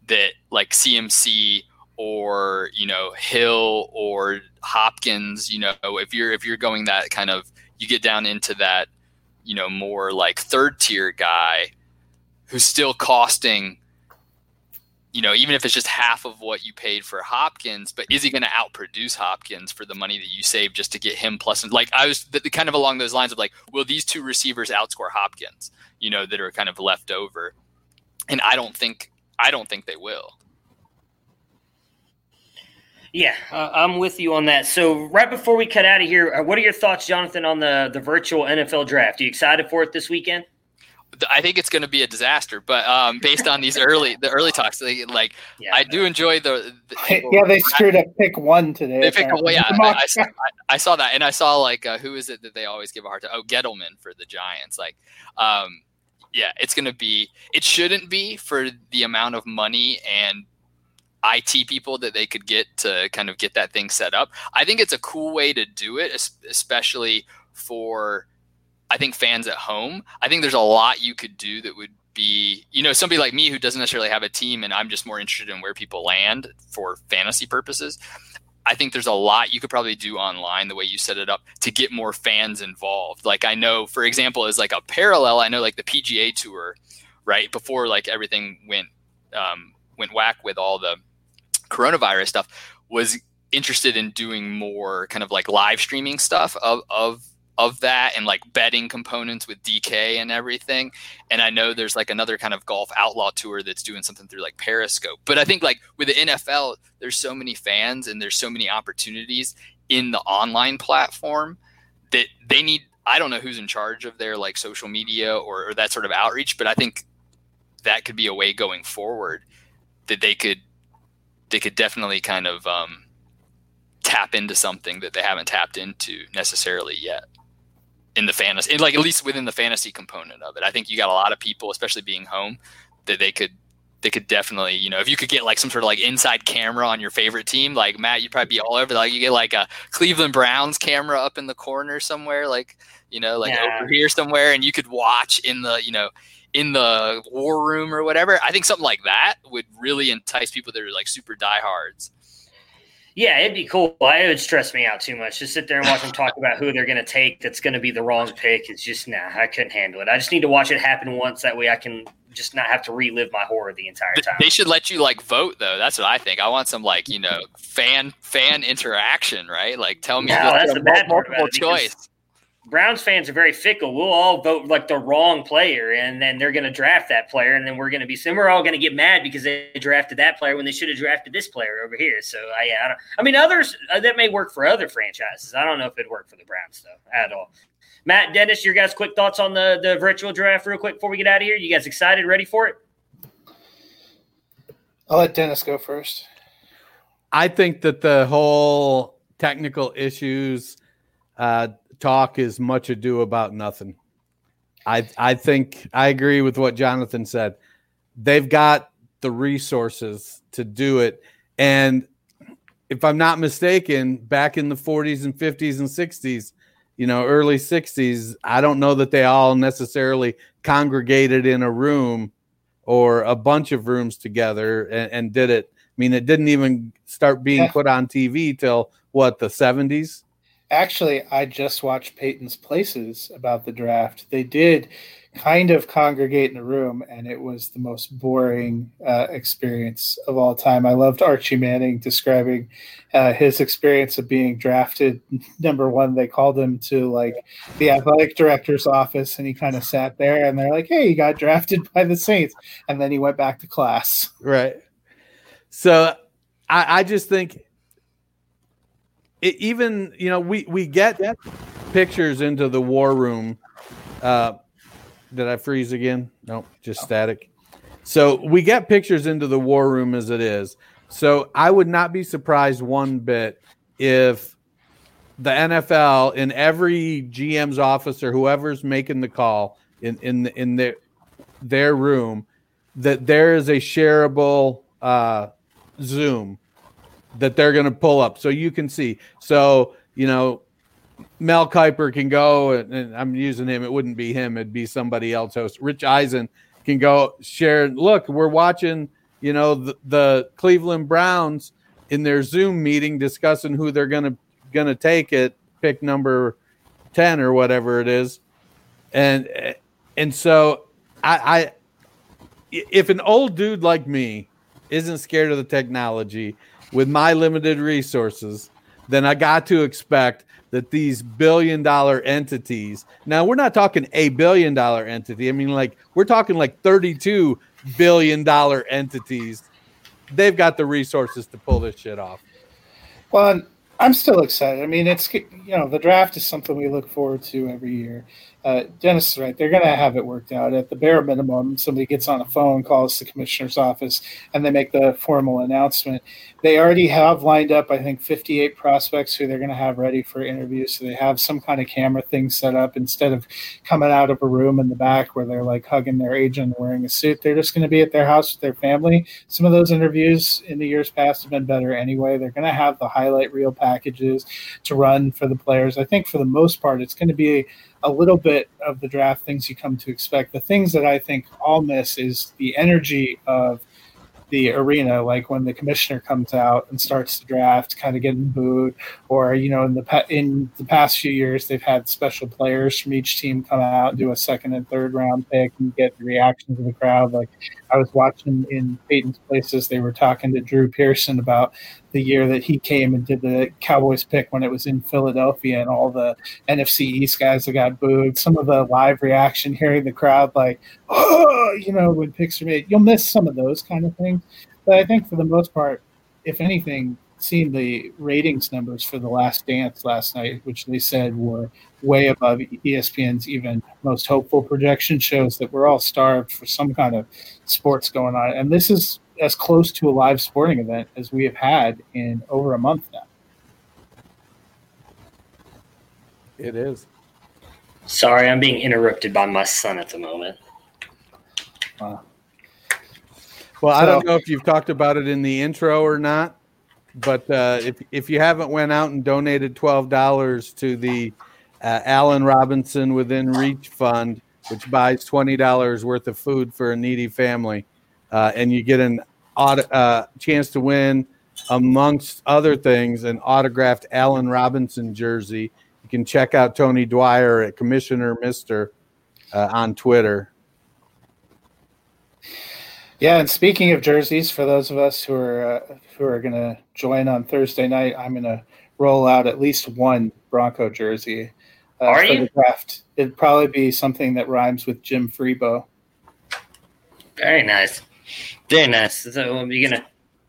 [0.07, 1.63] that like CMC
[1.97, 5.51] or you know Hill or Hopkins.
[5.51, 8.87] You know, if you're if you're going that kind of, you get down into that,
[9.43, 11.71] you know, more like third tier guy
[12.47, 13.77] who's still costing
[15.13, 18.23] you know, even if it's just half of what you paid for Hopkins, but is
[18.23, 21.37] he going to outproduce Hopkins for the money that you save just to get him
[21.37, 21.69] plus?
[21.69, 25.11] Like I was kind of along those lines of like, will these two receivers outscore
[25.11, 25.71] Hopkins?
[25.99, 27.53] You know, that are kind of left over,
[28.27, 30.31] and I don't think I don't think they will.
[33.13, 34.65] Yeah, uh, I'm with you on that.
[34.65, 37.59] So right before we cut out of here, uh, what are your thoughts, Jonathan, on
[37.59, 39.19] the the virtual NFL draft?
[39.19, 40.45] Are you excited for it this weekend?
[41.29, 42.61] I think it's going to be a disaster.
[42.61, 46.39] But um, based on these early the early talks, they, like yeah, I do enjoy
[46.39, 49.01] the, the yeah they screwed up pick one today.
[49.01, 50.25] They picked yeah I, I,
[50.69, 53.03] I, saw that and I saw like uh, who is it that they always give
[53.03, 53.31] a hard time?
[53.33, 54.79] Oh Gettleman for the Giants.
[54.79, 54.95] Like
[55.37, 55.81] um,
[56.33, 57.29] yeah, it's going to be.
[57.53, 60.45] It shouldn't be for the amount of money and
[61.23, 64.29] IT people that they could get to kind of get that thing set up.
[64.53, 66.11] I think it's a cool way to do it,
[66.49, 68.27] especially for
[68.89, 70.03] I think fans at home.
[70.21, 73.33] I think there's a lot you could do that would be, you know, somebody like
[73.33, 76.03] me who doesn't necessarily have a team and I'm just more interested in where people
[76.03, 77.97] land for fantasy purposes.
[78.65, 81.29] I think there's a lot you could probably do online the way you set it
[81.29, 83.25] up to get more fans involved.
[83.25, 86.75] Like I know, for example, as like a parallel, I know like the PGA Tour,
[87.25, 88.87] right before like everything went
[89.33, 90.97] um, went whack with all the
[91.71, 93.17] coronavirus stuff, was
[93.51, 97.23] interested in doing more kind of like live streaming stuff of of
[97.57, 100.91] of that and like betting components with DK and everything.
[101.29, 104.41] And I know there's like another kind of golf outlaw tour that's doing something through
[104.41, 105.19] like Periscope.
[105.25, 108.69] But I think like with the NFL, there's so many fans and there's so many
[108.69, 109.55] opportunities
[109.89, 111.57] in the online platform
[112.11, 112.81] that they need.
[113.05, 116.05] I don't know who's in charge of their like social media or, or that sort
[116.05, 117.03] of outreach, but I think
[117.83, 119.43] that could be a way going forward
[120.07, 120.61] that they could
[121.51, 123.03] they could definitely kind of um,
[124.03, 127.25] tap into something that they haven't tapped into necessarily yet
[128.15, 130.63] in the fantasy, like at least within the fantasy component of it.
[130.63, 132.57] I think you got a lot of people, especially being home,
[133.05, 133.51] that they could
[134.01, 136.45] they could definitely, you know, if you could get like some sort of like inside
[136.45, 138.93] camera on your favorite team, like Matt, you'd probably be all over.
[138.93, 142.77] Like you get like a Cleveland Browns camera up in the corner somewhere, like
[143.11, 143.79] you know, like yeah.
[143.81, 146.09] over here somewhere, and you could watch in the, you know,
[146.53, 148.39] in the war room or whatever.
[148.43, 152.11] I think something like that would really entice people that are like super diehards
[153.15, 153.97] yeah, it'd be cool.
[153.99, 155.39] It would stress me out too much.
[155.39, 157.41] Just sit there and watch them talk about who they're going to take.
[157.41, 158.69] That's going to be the wrong pick.
[158.69, 159.29] It's just nah.
[159.33, 160.07] I couldn't handle it.
[160.07, 161.41] I just need to watch it happen once.
[161.41, 164.35] That way, I can just not have to relive my horror the entire time.
[164.39, 165.77] They should let you like vote though.
[165.77, 166.39] That's what I think.
[166.39, 169.77] I want some like you know fan fan interaction, right?
[169.77, 172.09] Like tell me no, that's the bad multiple choice.
[172.65, 173.95] Browns fans are very fickle.
[173.95, 177.55] We'll all vote like the wrong player, and then they're going to draft that player,
[177.55, 178.17] and then we're going to be.
[178.23, 180.87] And we're all going to get mad because they drafted that player when they should
[180.87, 182.21] have drafted this player over here.
[182.21, 185.55] So I, I, don't, I mean, others uh, that may work for other franchises.
[185.55, 187.51] I don't know if it'd work for the Browns though at all.
[188.05, 191.17] Matt, Dennis, your guys' quick thoughts on the the virtual draft, real quick, before we
[191.17, 191.55] get out of here.
[191.55, 192.75] You guys excited, ready for it?
[195.09, 196.27] I'll let Dennis go first.
[197.31, 200.77] I think that the whole technical issues.
[201.37, 201.69] Uh,
[202.01, 203.95] talk is much ado about nothing.
[204.85, 207.55] I I think I agree with what Jonathan said.
[208.17, 208.91] They've got
[209.21, 211.21] the resources to do it.
[211.57, 212.07] And
[212.89, 216.53] if I'm not mistaken, back in the 40s and 50s and 60s,
[216.97, 222.31] you know, early 60s, I don't know that they all necessarily congregated in a room
[222.83, 225.71] or a bunch of rooms together and, and did it.
[225.73, 230.23] I mean, it didn't even start being put on TV till what the 70s
[230.71, 234.25] actually, I just watched Peyton's Places about the draft.
[234.31, 234.87] They did
[235.35, 240.37] kind of congregate in a room, and it was the most boring uh, experience of
[240.37, 240.85] all time.
[240.85, 242.69] I loved Archie Manning describing
[243.13, 245.21] uh, his experience of being drafted.
[245.59, 247.35] Number one, they called him to like
[247.77, 251.15] the athletic director's office, and he kind of sat there, and they're like, "Hey, you
[251.15, 252.55] got drafted by the Saints,"
[252.87, 254.31] and then he went back to class.
[254.41, 254.77] Right.
[255.69, 256.15] So
[256.69, 257.61] I, I just think
[259.41, 261.19] it, even you know we we get
[261.91, 263.57] pictures into the war room.
[264.21, 264.53] Uh,
[265.33, 266.29] did I freeze again?
[266.45, 267.49] No, just static.
[268.03, 270.77] So we get pictures into the war room as it is.
[271.09, 273.61] So I would not be surprised one bit
[273.99, 274.55] if
[275.39, 280.95] the NFL in every GM's office or whoever's making the call in in in their
[281.61, 282.45] their room
[282.95, 285.47] that there is a shareable uh,
[286.01, 286.57] Zoom
[287.39, 289.17] that they're going to pull up so you can see.
[289.39, 290.61] So, you know,
[291.39, 293.83] Mel Kiper can go, and, and, I'm using him.
[293.83, 295.53] It wouldn't be him; it'd be somebody else.
[295.53, 296.49] Host Rich Eisen
[296.83, 297.89] can go share.
[297.89, 299.09] Look, we're watching.
[299.39, 301.73] You know the, the Cleveland Browns
[302.11, 304.35] in their Zoom meeting discussing who they're gonna
[304.71, 306.57] gonna take it pick number
[307.13, 308.39] ten or whatever it is,
[309.13, 309.49] and
[310.15, 310.85] and so
[311.23, 311.71] I, I
[312.71, 314.47] if an old dude like me
[314.89, 316.55] isn't scared of the technology
[316.91, 318.69] with my limited resources,
[319.09, 324.29] then I got to expect that these billion dollar entities now we're not talking a
[324.29, 325.49] billion dollar entity.
[325.49, 327.59] I mean like we're talking like 32
[327.97, 329.63] billion dollar entities.
[330.33, 332.41] They've got the resources to pull this shit off.
[333.31, 333.61] Well
[333.99, 334.81] i'm still excited.
[334.81, 338.25] I mean it's you know the draft is something we look forward to every year
[338.63, 339.57] uh, Dennis is right.
[339.57, 340.73] They're going to have it worked out.
[340.73, 344.21] At the bare minimum, somebody gets on a phone, calls the commissioner's office,
[344.53, 346.21] and they make the formal announcement.
[346.61, 350.21] They already have lined up, I think, 58 prospects who they're going to have ready
[350.21, 350.93] for interviews.
[350.93, 353.47] So they have some kind of camera thing set up instead of
[353.83, 357.03] coming out of a room in the back where they're like hugging their agent wearing
[357.03, 357.41] a suit.
[357.41, 359.25] They're just going to be at their house with their family.
[359.47, 362.37] Some of those interviews in the years past have been better anyway.
[362.37, 364.45] They're going to have the highlight reel packages
[364.83, 365.97] to run for the players.
[365.97, 367.65] I think for the most part, it's going to be
[368.03, 370.53] a little bit of the draft things you come to expect.
[370.53, 373.81] The things that I think I'll miss is the energy of
[374.51, 378.49] the arena, like when the commissioner comes out and starts the draft, kind of getting
[378.49, 378.93] booed,
[379.29, 383.13] or you know, in the in the past few years, they've had special players from
[383.13, 386.77] each team come out do a second and third round pick and get the reactions
[386.77, 387.31] of the crowd.
[387.31, 387.49] Like
[387.91, 391.73] I was watching in Peyton's places, they were talking to Drew Pearson about
[392.11, 395.79] the year that he came and did the Cowboys pick when it was in Philadelphia
[395.79, 396.35] and all the
[396.69, 398.37] NFC East guys that got booed.
[398.37, 400.79] Some of the live reaction, hearing the crowd like,
[401.09, 404.41] oh, you know, when picks are made, you'll miss some of those kind of things.
[404.85, 406.01] But I think for the most part,
[406.45, 411.35] if anything, seeing the ratings numbers for the last dance last night, which they said
[411.35, 411.69] were
[412.01, 417.15] way above ESPN's even most hopeful projection, shows that we're all starved for some kind
[417.15, 417.25] of
[417.65, 418.51] sports going on.
[418.51, 422.43] And this is as close to a live sporting event as we have had in
[422.49, 423.25] over a month now.
[426.57, 427.07] It is.
[428.05, 430.57] Sorry, I'm being interrupted by my son at the moment.
[431.99, 432.17] Uh,
[433.81, 436.60] well, so, I don't know if you've talked about it in the intro or not,
[437.15, 441.33] but uh, if if you haven't went out and donated twelve dollars to the
[441.81, 446.95] uh, Allen Robinson Within Reach Fund, which buys twenty dollars worth of food for a
[446.95, 447.85] needy family,
[448.31, 449.19] uh, and you get an
[449.57, 451.27] uh, chance to win,
[451.69, 455.71] amongst other things, an autographed Allen Robinson jersey.
[456.03, 458.93] You can check out Tony Dwyer at Commissioner Mister
[459.53, 460.50] uh, on Twitter.
[463.21, 466.55] Yeah, and speaking of jerseys, for those of us who are uh, who are going
[466.55, 468.63] to join on Thursday night, I'm going to
[468.97, 471.51] roll out at least one Bronco jersey
[472.01, 472.39] uh, are for you?
[472.39, 473.03] the draft.
[473.17, 475.85] It'd probably be something that rhymes with Jim Freebo.
[477.37, 478.01] Very nice.
[478.71, 479.31] Very nice.
[479.31, 480.03] So um, you're gonna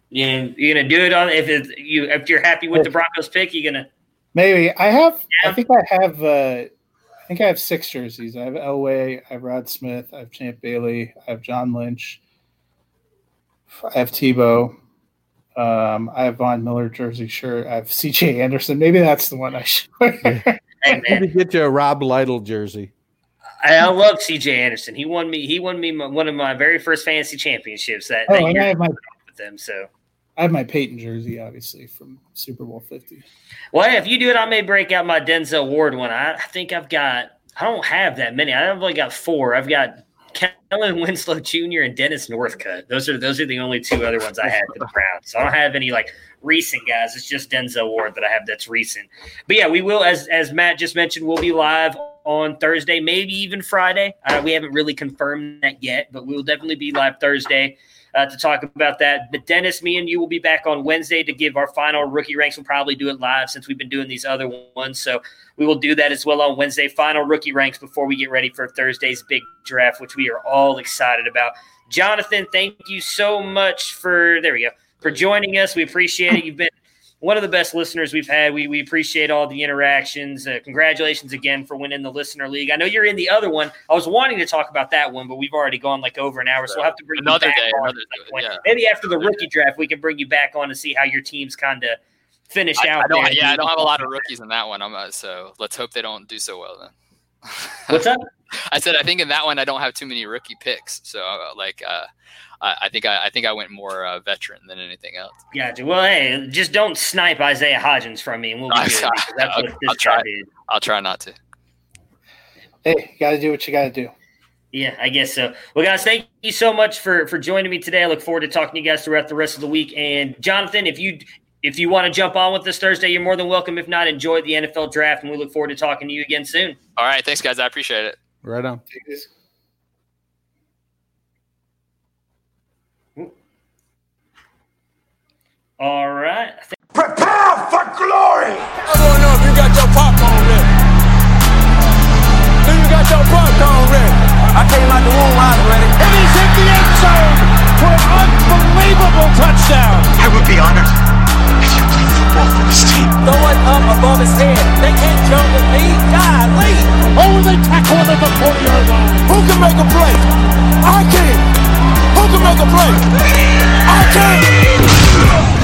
[0.08, 3.28] you you're gonna do it on if it's, you if you're happy with the Broncos
[3.28, 3.86] pick, you're gonna
[4.32, 5.50] maybe I have yeah.
[5.50, 8.34] I think I have uh, I think I have six jerseys.
[8.34, 12.22] I have Elway, I have Rod Smith, I have Champ Bailey, I have John Lynch,
[13.84, 14.76] I have Tebow.
[15.56, 17.66] Um, I have Von Miller jersey shirt.
[17.66, 18.78] I have CJ Anderson.
[18.78, 20.12] Maybe that's the one I should wear.
[20.82, 22.92] hey, Maybe get you a Rob Lytle jersey.
[23.64, 24.94] I love CJ Anderson.
[24.94, 25.46] He won me.
[25.46, 28.08] He won me my, one of my very first fantasy championships.
[28.08, 29.56] That, oh, that and I have my with them.
[29.56, 29.86] So
[30.36, 33.22] I have my Peyton jersey, obviously from Super Bowl Fifty.
[33.72, 36.10] Well, if you do it, I may break out my Denzel Ward one.
[36.10, 37.30] I, I think I've got.
[37.60, 38.52] I don't have that many.
[38.52, 39.54] I've only got four.
[39.54, 39.98] I've got
[40.72, 41.82] Kellen Winslow Jr.
[41.82, 42.88] and Dennis Northcutt.
[42.88, 45.30] Those are those are the only two other ones I had for the Browns.
[45.30, 46.08] So I don't have any like
[46.40, 47.14] recent guys.
[47.14, 49.10] It's just Denzel Ward that I have that's recent.
[49.46, 51.94] But yeah, we will, as as Matt just mentioned, we'll be live
[52.24, 54.14] on Thursday, maybe even Friday.
[54.24, 57.76] Uh, we haven't really confirmed that yet, but we will definitely be live Thursday.
[58.14, 59.32] Uh, to talk about that.
[59.32, 62.36] But Dennis, me and you will be back on Wednesday to give our final rookie
[62.36, 62.58] ranks.
[62.58, 65.00] We'll probably do it live since we've been doing these other ones.
[65.00, 65.22] So
[65.56, 66.88] we will do that as well on Wednesday.
[66.88, 70.76] Final rookie ranks before we get ready for Thursday's big draft, which we are all
[70.76, 71.52] excited about.
[71.88, 75.74] Jonathan, thank you so much for there we go for joining us.
[75.74, 76.44] We appreciate it.
[76.44, 76.68] You've been
[77.22, 78.52] one of the best listeners we've had.
[78.52, 80.44] We, we appreciate all the interactions.
[80.44, 82.68] Uh, congratulations again for winning the listener league.
[82.72, 83.70] I know you're in the other one.
[83.88, 86.48] I was wanting to talk about that one, but we've already gone like over an
[86.48, 87.72] hour, so we'll have to bring another you back day.
[87.80, 88.42] Another day.
[88.42, 88.56] Yeah.
[88.64, 91.20] Maybe after the rookie draft, we can bring you back on to see how your
[91.20, 91.90] team's kind of
[92.48, 93.04] finished I, out.
[93.14, 94.82] I yeah, I don't have a lot of rookies in that one.
[94.82, 96.90] I'm uh, so let's hope they don't do so well then.
[97.88, 98.18] What's that?
[98.72, 101.20] I said I think in that one I don't have too many rookie picks, so
[101.20, 102.04] uh, like uh,
[102.60, 105.32] I, I, think I, I, think I went more uh, veteran than anything else.
[105.54, 105.84] Gotcha.
[105.84, 109.10] Well, hey, just don't snipe Isaiah Hodgins from me, and we'll be good.
[109.36, 110.22] That's I'll, what this I'll try.
[110.22, 110.48] Did.
[110.68, 111.34] I'll try not to.
[112.84, 114.08] Hey, you got to do what you got to do.
[114.72, 115.54] Yeah, I guess so.
[115.74, 118.04] Well, guys, thank you so much for for joining me today.
[118.04, 119.92] I look forward to talking to you guys throughout the rest of the week.
[119.96, 121.18] And Jonathan, if you
[121.62, 123.78] If you want to jump on with us Thursday, you're more than welcome.
[123.78, 126.44] If not, enjoy the NFL draft, and we look forward to talking to you again
[126.44, 126.76] soon.
[126.96, 127.24] All right.
[127.24, 127.60] Thanks, guys.
[127.60, 128.18] I appreciate it.
[128.42, 128.80] Right on.
[135.78, 136.54] All right.
[136.94, 138.54] Prepare for glory!
[138.54, 140.66] I don't know if you got your popcorn ready.
[142.66, 144.14] Do you got your popcorn ready?
[144.54, 145.88] I came out the womb, I was ready.
[145.90, 147.38] And he's hit the end zone
[147.82, 149.98] for an unbelievable touchdown.
[150.22, 151.01] I would be honored
[153.22, 154.58] Throw it up above his head.
[154.82, 155.84] They can't jump with me.
[156.10, 156.74] Golly.
[157.14, 159.12] Oh, they tackle him at the 40 yard line.
[159.30, 160.14] Who can make a play?
[160.82, 161.36] I can.
[162.18, 162.92] Who can make a play?
[163.86, 165.61] I can.